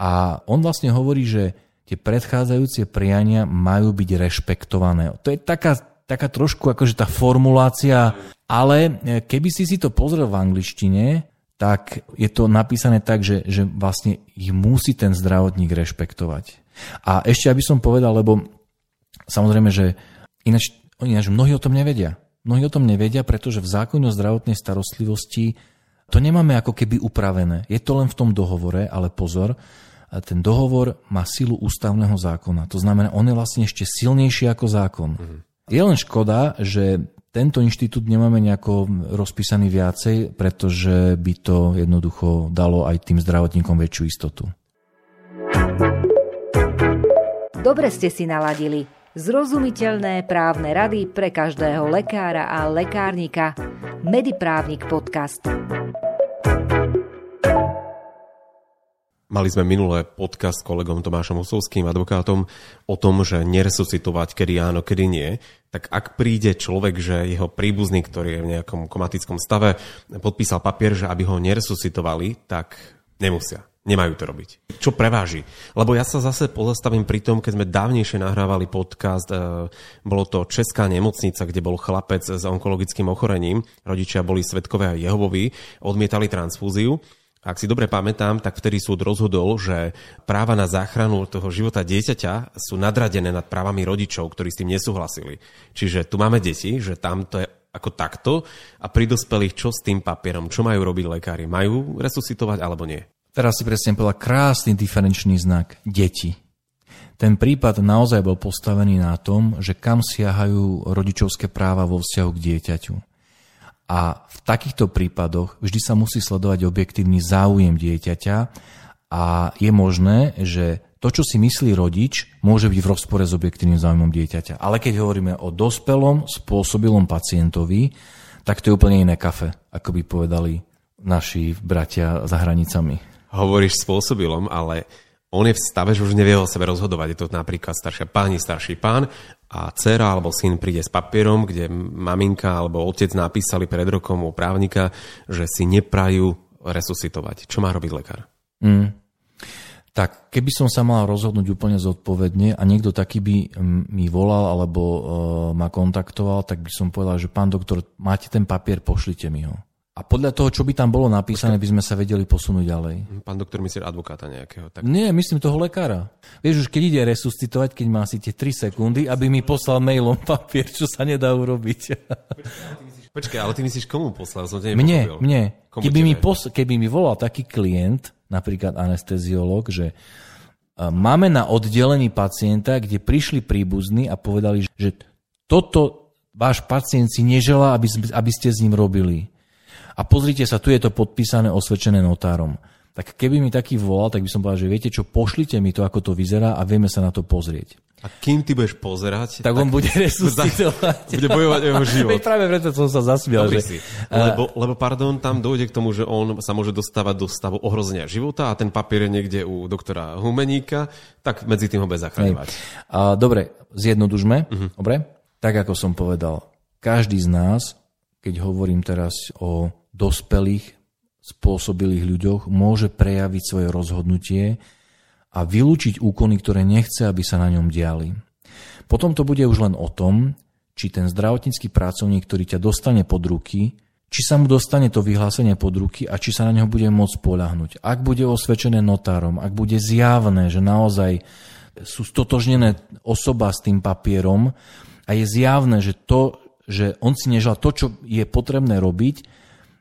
A 0.00 0.40
on 0.48 0.64
vlastne 0.64 0.88
hovorí, 0.88 1.28
že 1.28 1.52
tie 1.84 2.00
predchádzajúce 2.00 2.88
priania 2.88 3.44
majú 3.44 3.92
byť 3.92 4.10
rešpektované. 4.16 5.20
To 5.20 5.28
je 5.28 5.36
taká, 5.36 5.76
taká 6.08 6.32
trošku 6.32 6.72
akože 6.72 6.96
tá 6.96 7.04
formulácia, 7.04 8.16
ale 8.48 8.76
e, 9.04 9.20
keby 9.20 9.52
si 9.52 9.68
si 9.68 9.76
to 9.76 9.92
pozrel 9.92 10.24
v 10.32 10.40
angličtine, 10.40 11.28
tak 11.60 12.08
je 12.16 12.32
to 12.32 12.48
napísané 12.48 13.04
tak, 13.04 13.20
že, 13.20 13.44
že 13.44 13.68
vlastne 13.68 14.24
ich 14.32 14.48
musí 14.48 14.96
ten 14.96 15.12
zdravotník 15.12 15.68
rešpektovať. 15.68 16.56
A 17.04 17.20
ešte 17.28 17.52
aby 17.52 17.60
som 17.60 17.84
povedal, 17.84 18.16
lebo 18.16 18.48
samozrejme, 19.28 19.68
že 19.68 19.92
ináč, 20.48 20.72
ináč 21.04 21.28
mnohí 21.28 21.52
o 21.52 21.60
tom 21.60 21.76
nevedia. 21.76 22.16
Mnohí 22.48 22.64
o 22.64 22.72
tom 22.72 22.88
nevedia, 22.88 23.20
pretože 23.20 23.60
v 23.60 23.68
zákone 23.68 24.08
o 24.08 24.16
zdravotnej 24.16 24.56
starostlivosti 24.56 25.60
to 26.08 26.16
nemáme 26.16 26.56
ako 26.56 26.72
keby 26.72 26.96
upravené. 26.96 27.68
Je 27.68 27.76
to 27.76 28.00
len 28.00 28.08
v 28.08 28.16
tom 28.16 28.32
dohovore, 28.32 28.88
ale 28.88 29.12
pozor, 29.12 29.52
ten 30.24 30.40
dohovor 30.40 31.04
má 31.12 31.28
silu 31.28 31.60
ústavného 31.60 32.16
zákona. 32.16 32.72
To 32.72 32.80
znamená, 32.80 33.12
on 33.12 33.28
je 33.28 33.36
vlastne 33.36 33.62
ešte 33.68 33.84
silnejší 33.84 34.48
ako 34.48 34.64
zákon. 34.64 35.10
Mm-hmm. 35.14 35.40
Je 35.70 35.80
len 35.84 35.94
škoda, 36.00 36.56
že 36.56 37.04
tento 37.30 37.62
inštitút 37.62 38.10
nemáme 38.10 38.42
nejako 38.42 38.90
rozpísaný 39.14 39.70
viacej, 39.70 40.34
pretože 40.34 41.14
by 41.14 41.32
to 41.38 41.78
jednoducho 41.78 42.50
dalo 42.50 42.90
aj 42.90 43.06
tým 43.06 43.22
zdravotníkom 43.22 43.78
väčšiu 43.78 44.04
istotu. 44.06 44.44
Dobre 47.60 47.88
ste 47.94 48.10
si 48.10 48.26
naladili. 48.26 48.88
Zrozumiteľné 49.14 50.26
právne 50.26 50.70
rady 50.70 51.10
pre 51.10 51.34
každého 51.34 51.90
lekára 51.90 52.46
a 52.46 52.70
lekárnika. 52.70 53.54
Mediprávnik 54.06 54.86
podcast. 54.86 55.42
Mali 59.30 59.46
sme 59.46 59.62
minulé 59.62 60.02
podcast 60.02 60.58
s 60.58 60.66
kolegom 60.66 61.06
Tomášom 61.06 61.46
Osovským, 61.46 61.86
advokátom, 61.86 62.50
o 62.90 62.96
tom, 62.98 63.22
že 63.22 63.46
neresuscitovať, 63.46 64.34
kedy 64.34 64.58
áno, 64.58 64.82
kedy 64.82 65.06
nie. 65.06 65.38
Tak 65.70 65.86
ak 65.86 66.18
príde 66.18 66.58
človek, 66.58 66.98
že 66.98 67.30
jeho 67.30 67.46
príbuzný, 67.46 68.02
ktorý 68.02 68.34
je 68.34 68.42
v 68.42 68.50
nejakom 68.58 68.90
komatickom 68.90 69.38
stave, 69.38 69.78
podpísal 70.18 70.58
papier, 70.58 70.98
že 70.98 71.06
aby 71.06 71.30
ho 71.30 71.38
neresuscitovali, 71.38 72.50
tak 72.50 72.74
nemusia. 73.22 73.62
Nemajú 73.86 74.18
to 74.18 74.24
robiť. 74.34 74.50
Čo 74.82 74.98
preváži? 74.98 75.46
Lebo 75.78 75.94
ja 75.94 76.02
sa 76.02 76.18
zase 76.18 76.50
pozastavím 76.50 77.06
pri 77.06 77.22
tom, 77.22 77.38
keď 77.38 77.52
sme 77.54 77.70
dávnejšie 77.70 78.18
nahrávali 78.18 78.66
podcast, 78.66 79.30
e, 79.30 79.70
bolo 80.02 80.24
to 80.26 80.42
Česká 80.50 80.90
nemocnica, 80.90 81.46
kde 81.46 81.62
bol 81.62 81.78
chlapec 81.78 82.26
s 82.26 82.42
onkologickým 82.42 83.06
ochorením, 83.06 83.62
rodičia 83.86 84.26
boli 84.26 84.42
svetkové 84.42 84.90
a 84.90 84.98
Jehovovi, 84.98 85.54
odmietali 85.86 86.26
transfúziu 86.26 86.98
ak 87.40 87.56
si 87.56 87.64
dobre 87.64 87.88
pamätám, 87.88 88.36
tak 88.44 88.60
vtedy 88.60 88.76
súd 88.76 89.00
rozhodol, 89.00 89.56
že 89.56 89.96
práva 90.28 90.52
na 90.52 90.68
záchranu 90.68 91.24
toho 91.24 91.48
života 91.48 91.80
dieťaťa 91.80 92.52
sú 92.52 92.76
nadradené 92.76 93.32
nad 93.32 93.48
právami 93.48 93.80
rodičov, 93.88 94.28
ktorí 94.28 94.52
s 94.52 94.60
tým 94.60 94.68
nesúhlasili. 94.76 95.40
Čiže 95.72 96.04
tu 96.04 96.20
máme 96.20 96.36
deti, 96.36 96.76
že 96.76 97.00
tam 97.00 97.24
to 97.24 97.40
je 97.40 97.48
ako 97.70 97.90
takto 97.96 98.32
a 98.82 98.86
pri 98.92 99.08
dospelých 99.08 99.56
čo 99.56 99.72
s 99.72 99.80
tým 99.80 100.04
papierom? 100.04 100.52
Čo 100.52 100.66
majú 100.66 100.84
robiť 100.84 101.06
lekári? 101.06 101.44
Majú 101.48 102.02
resuscitovať 102.02 102.60
alebo 102.60 102.84
nie? 102.84 103.00
Teraz 103.30 103.56
si 103.56 103.64
presne 103.64 103.96
povedal 103.96 104.18
krásny 104.20 104.74
diferenčný 104.74 105.38
znak. 105.38 105.78
Deti. 105.86 106.34
Ten 107.14 107.40
prípad 107.40 107.80
naozaj 107.80 108.20
bol 108.26 108.36
postavený 108.36 109.00
na 109.00 109.16
tom, 109.16 109.56
že 109.62 109.76
kam 109.76 110.04
siahajú 110.04 110.92
rodičovské 110.92 111.48
práva 111.52 111.86
vo 111.86 112.00
vzťahu 112.00 112.30
k 112.32 112.42
dieťaťu. 112.42 112.94
A 113.90 114.22
v 114.30 114.38
takýchto 114.46 114.86
prípadoch 114.86 115.58
vždy 115.58 115.80
sa 115.82 115.98
musí 115.98 116.22
sledovať 116.22 116.62
objektívny 116.62 117.18
záujem 117.18 117.74
dieťaťa 117.74 118.36
a 119.10 119.50
je 119.58 119.70
možné, 119.74 120.38
že 120.38 120.78
to, 121.02 121.10
čo 121.10 121.26
si 121.26 121.42
myslí 121.42 121.74
rodič, 121.74 122.30
môže 122.44 122.70
byť 122.70 122.78
v 122.78 122.90
rozpore 122.92 123.24
s 123.26 123.34
objektívnym 123.34 123.80
záujmom 123.82 124.14
dieťaťa. 124.14 124.62
Ale 124.62 124.78
keď 124.78 125.02
hovoríme 125.02 125.34
o 125.42 125.50
dospelom, 125.50 126.30
spôsobilom 126.30 127.10
pacientovi, 127.10 127.90
tak 128.46 128.62
to 128.62 128.70
je 128.70 128.76
úplne 128.76 129.02
iné 129.02 129.16
kafe, 129.18 129.50
ako 129.74 129.96
by 129.96 130.02
povedali 130.06 130.54
naši 131.02 131.56
bratia 131.58 132.28
za 132.28 132.36
hranicami. 132.38 133.00
Hovoríš 133.32 133.82
spôsobilom, 133.82 134.46
ale 134.52 134.84
on 135.30 135.46
je 135.46 135.54
v 135.54 135.62
stave, 135.62 135.94
že 135.94 136.02
už 136.02 136.18
nevie 136.18 136.34
o 136.34 136.50
sebe 136.50 136.66
rozhodovať. 136.66 137.14
Je 137.14 137.18
to 137.22 137.26
napríklad 137.30 137.74
staršia 137.78 138.10
pani, 138.10 138.42
starší 138.42 138.74
pán 138.82 139.06
a 139.50 139.70
dcera 139.70 140.10
alebo 140.10 140.34
syn 140.34 140.58
príde 140.58 140.82
s 140.82 140.90
papierom, 140.90 141.46
kde 141.46 141.70
maminka 141.70 142.50
alebo 142.50 142.82
otec 142.82 143.14
napísali 143.14 143.70
pred 143.70 143.86
rokom 143.86 144.26
u 144.26 144.34
právnika, 144.34 144.90
že 145.30 145.46
si 145.46 145.70
neprajú 145.70 146.34
resuscitovať. 146.66 147.46
Čo 147.46 147.62
má 147.62 147.70
robiť 147.70 147.90
lekár? 147.94 148.26
Mm. 148.62 148.90
Tak 149.90 150.30
keby 150.30 150.50
som 150.54 150.68
sa 150.70 150.86
mal 150.86 151.06
rozhodnúť 151.06 151.50
úplne 151.50 151.78
zodpovedne 151.78 152.54
a 152.54 152.62
niekto 152.62 152.94
taký 152.94 153.18
by 153.18 153.58
mi 153.90 154.06
volal 154.06 154.54
alebo 154.54 154.82
uh, 154.82 155.00
ma 155.50 155.66
kontaktoval, 155.66 156.46
tak 156.46 156.62
by 156.62 156.70
som 156.70 156.94
povedal, 156.94 157.18
že 157.18 157.26
pán 157.26 157.50
doktor, 157.50 157.82
máte 157.98 158.30
ten 158.30 158.46
papier, 158.46 158.78
pošlite 158.78 159.26
mi 159.34 159.46
ho. 159.46 159.54
A 160.00 160.04
podľa 160.08 160.32
toho, 160.32 160.48
čo 160.48 160.64
by 160.64 160.72
tam 160.72 160.88
bolo 160.88 161.12
napísané, 161.12 161.60
by 161.60 161.76
sme 161.76 161.82
sa 161.84 161.92
vedeli 161.92 162.24
posunúť 162.24 162.64
ďalej. 162.64 162.96
Pán 163.20 163.36
doktor 163.36 163.60
myslí 163.60 163.84
advokáta 163.84 164.32
nejakého. 164.32 164.72
Tak... 164.72 164.80
Nie, 164.80 165.12
myslím 165.12 165.44
toho 165.44 165.60
lekára. 165.60 166.08
Vieš, 166.40 166.64
už 166.64 166.68
keď 166.72 166.82
ide 166.88 167.00
resuscitovať, 167.12 167.76
keď 167.76 167.86
má 167.92 168.08
asi 168.08 168.16
tie 168.16 168.32
3 168.32 168.72
sekundy, 168.72 169.12
aby 169.12 169.28
mi 169.28 169.44
poslal 169.44 169.84
mailom 169.84 170.16
papier, 170.24 170.64
čo 170.72 170.88
sa 170.88 171.04
nedá 171.04 171.36
urobiť. 171.36 171.80
Počkaj, 173.20 173.40
ale 173.44 173.52
ty 173.52 173.60
myslíš 173.60 173.84
komu 173.84 174.16
poslal? 174.16 174.48
Som 174.48 174.64
mne, 174.64 175.20
mne. 175.20 175.42
Komu 175.68 175.84
keby, 175.84 176.00
mi 176.00 176.16
pos- 176.16 176.48
keby 176.48 176.80
mi 176.80 176.88
volal 176.88 177.20
taký 177.20 177.44
klient, 177.44 178.16
napríklad 178.32 178.80
anesteziolog, 178.80 179.68
že 179.68 179.92
máme 180.80 181.28
na 181.28 181.44
oddelení 181.44 182.08
pacienta, 182.08 182.80
kde 182.80 182.96
prišli 182.96 183.44
príbuzní 183.44 184.08
a 184.08 184.16
povedali, 184.16 184.64
že 184.80 184.96
toto 185.44 186.16
váš 186.32 186.64
pacient 186.64 187.12
si 187.12 187.20
neželá, 187.20 187.76
aby, 187.76 187.84
aby 188.16 188.30
ste 188.32 188.48
s 188.48 188.64
ním 188.64 188.72
robili 188.72 189.28
a 189.96 190.02
pozrite 190.06 190.44
sa, 190.46 190.62
tu 190.62 190.70
je 190.70 190.80
to 190.80 190.94
podpísané, 190.94 191.50
osvedčené 191.50 192.02
notárom. 192.02 192.58
Tak 192.90 193.14
keby 193.14 193.38
mi 193.38 193.54
taký 193.54 193.78
volal, 193.78 194.10
tak 194.10 194.26
by 194.26 194.30
som 194.30 194.42
povedal, 194.42 194.66
že 194.66 194.72
viete 194.72 194.90
čo, 194.90 195.06
pošlite 195.06 195.56
mi 195.62 195.70
to, 195.70 195.86
ako 195.86 196.10
to 196.10 196.12
vyzerá 196.12 196.58
a 196.58 196.62
vieme 196.66 196.90
sa 196.90 197.00
na 197.00 197.14
to 197.14 197.22
pozrieť. 197.22 197.78
A 198.00 198.08
kým 198.08 198.40
ty 198.40 198.56
budeš 198.56 198.80
pozerať, 198.80 199.44
tak, 199.44 199.52
tak 199.52 199.60
on 199.60 199.68
bude 199.68 199.92
resuscitovať. 200.08 201.20
Bude 201.20 201.28
bojovať 201.28 201.60
jeho 201.68 201.84
život. 202.00 202.10
Veď 202.16 202.22
práve 202.24 202.44
preto 202.48 202.68
som 202.72 202.88
sa 202.88 203.04
zasmial. 203.04 203.44
Že... 203.52 203.60
Si. 203.60 203.76
Lebo, 204.08 204.48
lebo, 204.56 204.72
pardon, 204.72 205.20
tam 205.20 205.44
dojde 205.44 205.68
k 205.68 205.72
tomu, 205.72 205.92
že 205.92 206.08
on 206.08 206.40
sa 206.40 206.56
môže 206.56 206.72
dostávať 206.72 207.14
do 207.20 207.26
stavu 207.28 207.60
ohrozenia 207.60 208.08
života 208.08 208.48
a 208.48 208.56
ten 208.56 208.72
papier 208.72 209.06
je 209.06 209.10
niekde 209.12 209.40
u 209.44 209.68
doktora 209.68 210.16
Humeníka, 210.16 210.88
tak 211.20 211.44
medzi 211.44 211.68
tým 211.68 211.84
ho 211.84 211.88
bude 211.88 212.00
zachraňovať. 212.00 212.48
Dobre, 213.20 213.52
zjednodužme. 213.76 214.48
Uh-huh. 214.48 214.68
Dobre? 214.80 215.04
Tak 215.44 215.68
ako 215.68 215.76
som 215.76 215.92
povedal, 215.92 216.48
každý 216.80 217.20
z 217.20 217.28
nás, 217.28 217.76
keď 218.24 218.44
hovorím 218.44 218.80
teraz 218.80 219.28
o 219.36 219.68
dospelých, 219.94 220.76
spôsobilých 221.20 222.04
ľuďoch 222.06 222.42
môže 222.48 222.88
prejaviť 222.88 223.42
svoje 223.44 223.68
rozhodnutie 223.68 224.44
a 225.30 225.46
vylúčiť 225.46 226.02
úkony, 226.02 226.40
ktoré 226.40 226.66
nechce, 226.66 227.06
aby 227.06 227.22
sa 227.22 227.38
na 227.38 227.52
ňom 227.52 227.70
diali. 227.70 228.16
Potom 228.90 229.14
to 229.14 229.22
bude 229.22 229.46
už 229.46 229.70
len 229.70 229.74
o 229.78 229.86
tom, 229.86 230.34
či 230.74 230.90
ten 230.90 231.06
zdravotnícky 231.06 231.70
pracovník, 231.70 232.26
ktorý 232.26 232.56
ťa 232.56 232.58
dostane 232.58 233.06
pod 233.06 233.22
ruky, 233.28 233.78
či 234.10 234.20
sa 234.26 234.34
mu 234.34 234.50
dostane 234.50 234.90
to 234.90 235.06
vyhlásenie 235.06 235.54
pod 235.54 235.78
ruky 235.78 236.02
a 236.02 236.18
či 236.18 236.34
sa 236.34 236.42
na 236.42 236.50
neho 236.50 236.66
bude 236.66 236.90
môcť 236.90 237.22
poľahnuť. 237.22 237.70
Ak 237.78 238.02
bude 238.02 238.26
osvedčené 238.26 238.82
notárom, 238.82 239.38
ak 239.38 239.54
bude 239.54 239.78
zjavné, 239.78 240.50
že 240.50 240.58
naozaj 240.58 241.22
sú 241.86 242.02
stotožnené 242.02 242.74
osoba 243.06 243.54
s 243.54 243.62
tým 243.62 243.78
papierom 243.78 244.50
a 245.06 245.10
je 245.14 245.24
zjavné, 245.30 245.78
že 245.78 245.94
to, 245.94 246.42
že 246.66 246.98
on 246.98 247.14
si 247.14 247.30
nežal 247.30 247.54
to, 247.54 247.70
čo 247.70 247.86
je 248.02 248.26
potrebné 248.26 248.82
robiť, 248.82 249.22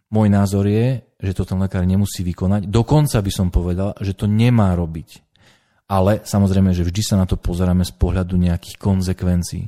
môj 0.10 0.28
názor 0.30 0.66
je, 0.66 1.02
že 1.22 1.36
to 1.36 1.46
ten 1.46 1.58
lekár 1.62 1.86
nemusí 1.86 2.26
vykonať. 2.26 2.70
Dokonca 2.70 3.18
by 3.22 3.32
som 3.32 3.48
povedal, 3.54 3.94
že 4.02 4.14
to 4.18 4.26
nemá 4.26 4.74
robiť. 4.74 5.26
Ale 5.90 6.22
samozrejme, 6.22 6.70
že 6.70 6.86
vždy 6.86 7.02
sa 7.02 7.16
na 7.18 7.26
to 7.26 7.34
pozeráme 7.34 7.82
z 7.82 7.94
pohľadu 7.98 8.38
nejakých 8.38 8.78
konsekvencií. 8.78 9.66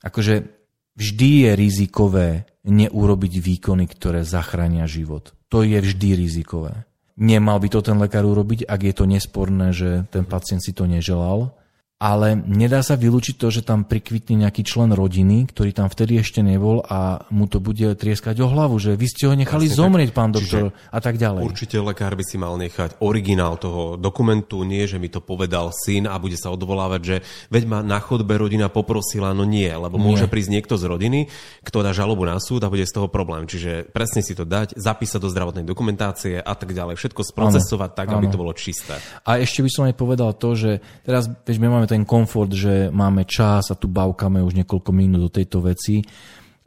Akože 0.00 0.48
vždy 0.96 1.30
je 1.44 1.50
rizikové 1.52 2.28
neurobiť 2.64 3.32
výkony, 3.40 3.84
ktoré 3.88 4.24
zachránia 4.24 4.88
život. 4.88 5.36
To 5.52 5.64
je 5.64 5.76
vždy 5.76 6.16
rizikové. 6.16 6.88
Nemal 7.18 7.58
by 7.58 7.68
to 7.68 7.80
ten 7.82 7.98
lekár 7.98 8.24
urobiť, 8.24 8.64
ak 8.64 8.80
je 8.84 8.94
to 8.94 9.04
nesporné, 9.04 9.74
že 9.74 10.06
ten 10.08 10.22
pacient 10.22 10.62
si 10.62 10.70
to 10.70 10.86
neželal 10.86 11.50
ale 11.98 12.38
nedá 12.38 12.78
sa 12.86 12.94
vylúčiť 12.94 13.34
to, 13.34 13.50
že 13.50 13.66
tam 13.66 13.82
prikvitne 13.82 14.46
nejaký 14.46 14.62
člen 14.62 14.94
rodiny, 14.94 15.50
ktorý 15.50 15.74
tam 15.74 15.90
vtedy 15.90 16.22
ešte 16.22 16.46
nebol 16.46 16.78
a 16.86 17.26
mu 17.34 17.50
to 17.50 17.58
bude 17.58 17.98
trieskať 17.98 18.38
o 18.38 18.46
hlavu, 18.46 18.78
že 18.78 18.94
vy 18.94 19.06
ste 19.10 19.26
ho 19.26 19.34
nechali 19.34 19.66
Vlastne 19.66 19.82
zomrieť, 19.82 20.10
tak, 20.14 20.16
pán 20.16 20.30
doktor, 20.30 20.70
a 20.94 20.98
tak 21.02 21.18
ďalej. 21.18 21.42
Určite 21.42 21.82
lekár 21.82 22.14
by 22.14 22.22
si 22.22 22.38
mal 22.38 22.54
nechať 22.54 23.02
originál 23.02 23.58
toho 23.58 23.98
dokumentu, 23.98 24.62
nie, 24.62 24.86
že 24.86 25.02
mi 25.02 25.10
to 25.10 25.18
povedal 25.18 25.74
syn 25.74 26.06
a 26.06 26.14
bude 26.22 26.38
sa 26.38 26.54
odvolávať, 26.54 27.00
že 27.02 27.16
veď 27.50 27.62
ma 27.66 27.78
na 27.82 27.98
chodbe 27.98 28.30
rodina 28.38 28.70
poprosila, 28.70 29.34
no 29.34 29.42
nie, 29.42 29.66
lebo 29.66 29.98
nie. 29.98 30.06
môže 30.06 30.30
prísť 30.30 30.54
niekto 30.54 30.78
z 30.78 30.86
rodiny, 30.86 31.26
kto 31.66 31.82
dá 31.82 31.90
žalobu 31.90 32.22
na 32.30 32.38
súd 32.38 32.62
a 32.62 32.70
bude 32.70 32.86
z 32.86 32.94
toho 32.94 33.10
problém. 33.10 33.50
Čiže 33.50 33.90
presne 33.90 34.22
si 34.22 34.38
to 34.38 34.46
dať, 34.46 34.78
zapísať 34.78 35.18
do 35.18 35.26
zdravotnej 35.34 35.66
dokumentácie 35.66 36.38
a 36.38 36.54
tak 36.54 36.78
ďalej. 36.78 36.94
Všetko 36.94 37.26
sprocesovať 37.26 37.90
ano, 37.90 37.98
tak, 37.98 38.06
aby 38.14 38.26
ano. 38.30 38.34
to 38.38 38.38
bolo 38.38 38.52
čisté. 38.54 38.94
A 39.26 39.42
ešte 39.42 39.66
by 39.66 39.70
som 39.74 39.82
aj 39.90 39.98
povedal 39.98 40.30
to, 40.38 40.54
že 40.54 40.78
teraz, 41.02 41.26
veď 41.26 41.58
my 41.58 41.66
máme 41.74 41.87
ten 41.88 42.04
komfort, 42.04 42.52
že 42.52 42.92
máme 42.92 43.24
čas 43.24 43.72
a 43.72 43.78
tu 43.78 43.88
bavkame 43.88 44.44
už 44.44 44.52
niekoľko 44.52 44.90
minút 44.92 45.26
do 45.26 45.30
tejto 45.32 45.64
veci, 45.64 46.04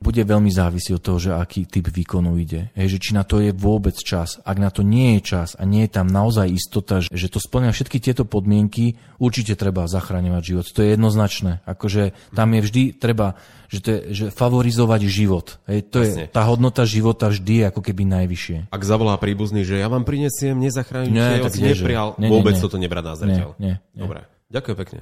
bude 0.02 0.26
veľmi 0.26 0.50
závisieť 0.50 0.98
od 0.98 1.04
toho, 1.06 1.18
že 1.22 1.32
aký 1.38 1.70
typ 1.70 1.94
výkonu 1.94 2.34
ide. 2.42 2.74
Hej, 2.74 2.98
že 2.98 3.02
či 3.06 3.12
na 3.14 3.22
to 3.22 3.38
je 3.38 3.54
vôbec 3.54 3.94
čas. 3.94 4.42
Ak 4.42 4.58
na 4.58 4.74
to 4.74 4.82
nie 4.82 5.22
je 5.22 5.38
čas 5.38 5.54
a 5.54 5.64
nie 5.64 5.86
je 5.86 5.94
tam 5.94 6.10
naozaj 6.10 6.50
istota, 6.50 7.06
že 7.06 7.30
to 7.30 7.38
splňa 7.38 7.70
všetky 7.70 8.02
tieto 8.02 8.26
podmienky, 8.26 8.98
určite 9.22 9.54
treba 9.54 9.86
zachraňovať 9.86 10.42
život. 10.42 10.66
To 10.74 10.82
je 10.82 10.98
jednoznačné. 10.98 11.62
Akože 11.70 12.18
tam 12.34 12.50
je 12.58 12.62
vždy 12.66 12.84
treba 12.98 13.38
že, 13.72 13.80
to 13.80 13.88
je, 13.88 14.00
že 14.12 14.26
favorizovať 14.36 15.02
život. 15.08 15.56
Hej, 15.64 15.80
to 15.88 16.04
Jasne. 16.04 16.28
je, 16.28 16.34
tá 16.36 16.44
hodnota 16.44 16.84
života 16.84 17.32
vždy 17.32 17.64
je 17.64 17.66
ako 17.72 17.80
keby 17.80 18.04
najvyššie. 18.04 18.58
Ak 18.68 18.84
zavolá 18.84 19.16
príbuzný, 19.16 19.64
že 19.64 19.80
ja 19.80 19.88
vám 19.88 20.04
prinesiem, 20.04 20.60
nezachránim, 20.60 21.16
nie, 21.16 21.40
neprijal, 21.72 22.20
nie, 22.20 22.28
vôbec 22.28 22.60
nie, 22.60 22.64
toto 22.68 22.76
nebrá 22.76 23.00
na 23.00 23.16
zreteľ. 23.16 23.56
Nie, 23.56 23.80
nie, 23.80 23.96
nie. 23.96 24.02
Dobre, 24.04 24.28
ďakujem 24.52 24.78
pekne. 24.78 25.02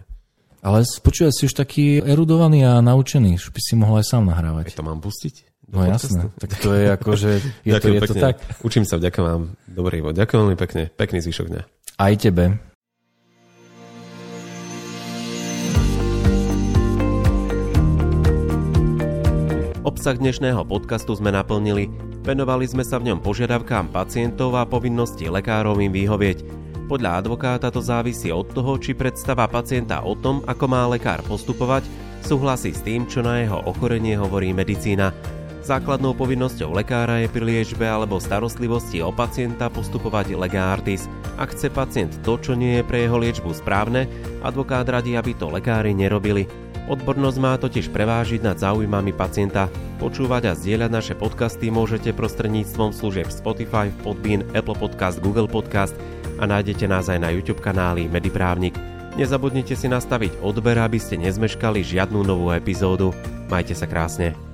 Ale 0.59 0.83
počúvaj, 0.83 1.33
si 1.33 1.47
už 1.47 1.55
taký 1.55 2.03
erudovaný 2.03 2.67
a 2.67 2.83
naučený, 2.83 3.39
už 3.39 3.55
by 3.55 3.61
si 3.63 3.73
mohol 3.79 4.03
aj 4.03 4.11
sám 4.11 4.27
nahrávať. 4.27 4.69
Aj 4.69 4.77
to 4.77 4.85
mám 4.85 4.99
pustiť? 4.99 5.49
No 5.69 5.85
jasné, 5.85 6.33
tak 6.41 6.49
to 6.57 6.73
je 6.73 6.85
ako, 6.89 7.09
že 7.13 7.31
je, 7.67 7.73
to, 7.77 7.87
je 7.93 8.01
to 8.01 8.15
tak. 8.17 8.41
Učím 8.65 8.83
sa, 8.89 8.97
ďakujem 8.97 9.25
vám. 9.25 9.43
Dobrý 9.69 10.01
bod. 10.01 10.17
Ďakujem 10.17 10.39
veľmi 10.41 10.57
pekne. 10.57 10.83
Pekný 10.93 11.21
zvyšok 11.21 11.47
dňa. 11.47 11.61
Aj 12.01 12.13
tebe. 12.17 12.57
Obsah 19.79 20.15
dnešného 20.19 20.65
podcastu 20.67 21.15
sme 21.15 21.31
naplnili. 21.31 21.87
Venovali 22.25 22.67
sme 22.67 22.83
sa 22.83 22.99
v 22.99 23.09
ňom 23.09 23.23
požiadavkám 23.23 23.95
pacientov 23.95 24.53
a 24.59 24.67
povinnosti 24.67 25.31
lekárov 25.31 25.79
im 25.79 25.89
vyhovieť. 25.89 26.58
Podľa 26.89 27.21
advokáta 27.21 27.69
to 27.69 27.85
závisí 27.85 28.33
od 28.33 28.49
toho, 28.49 28.81
či 28.81 28.97
predstava 28.97 29.45
pacienta 29.45 30.01
o 30.01 30.17
tom, 30.17 30.41
ako 30.49 30.65
má 30.65 30.89
lekár 30.89 31.21
postupovať, 31.21 31.85
súhlasí 32.25 32.73
s 32.73 32.81
tým, 32.81 33.05
čo 33.05 33.21
na 33.21 33.45
jeho 33.45 33.61
ochorenie 33.61 34.17
hovorí 34.17 34.49
medicína. 34.57 35.13
Základnou 35.61 36.17
povinnosťou 36.17 36.73
lekára 36.73 37.21
je 37.21 37.29
pri 37.29 37.45
liečbe 37.45 37.85
alebo 37.85 38.17
starostlivosti 38.17 39.05
o 39.05 39.13
pacienta 39.13 39.69
postupovať 39.69 40.33
legártis. 40.33 41.05
Ak 41.37 41.53
chce 41.53 41.69
pacient 41.69 42.09
to, 42.25 42.41
čo 42.41 42.57
nie 42.57 42.81
je 42.81 42.87
pre 42.89 43.05
jeho 43.05 43.21
liečbu 43.21 43.53
správne, 43.53 44.09
advokát 44.41 44.89
radí, 44.89 45.13
aby 45.13 45.37
to 45.37 45.45
lekári 45.45 45.93
nerobili. 45.93 46.49
Odbornosť 46.89 47.37
má 47.37 47.53
totiž 47.61 47.93
prevážiť 47.93 48.41
nad 48.41 48.57
záujmami 48.57 49.13
pacienta. 49.13 49.69
Počúvať 50.01 50.49
a 50.49 50.57
zdieľať 50.57 50.89
naše 50.89 51.13
podcasty 51.13 51.69
môžete 51.69 52.17
prostredníctvom 52.17 52.89
služieb 52.97 53.29
Spotify, 53.29 53.93
Podbean, 54.01 54.41
Apple 54.57 54.73
Podcast, 54.73 55.21
Google 55.21 55.45
Podcast 55.45 55.93
a 56.39 56.43
nájdete 56.47 56.87
nás 56.87 57.11
aj 57.11 57.19
na 57.19 57.29
YouTube 57.29 57.59
kanáli 57.59 58.07
Mediprávnik. 58.07 58.73
Nezabudnite 59.19 59.75
si 59.75 59.91
nastaviť 59.91 60.39
odber, 60.39 60.79
aby 60.79 60.97
ste 60.97 61.19
nezmeškali 61.19 61.83
žiadnu 61.83 62.23
novú 62.23 62.55
epizódu. 62.55 63.11
Majte 63.51 63.75
sa 63.75 63.85
krásne. 63.85 64.48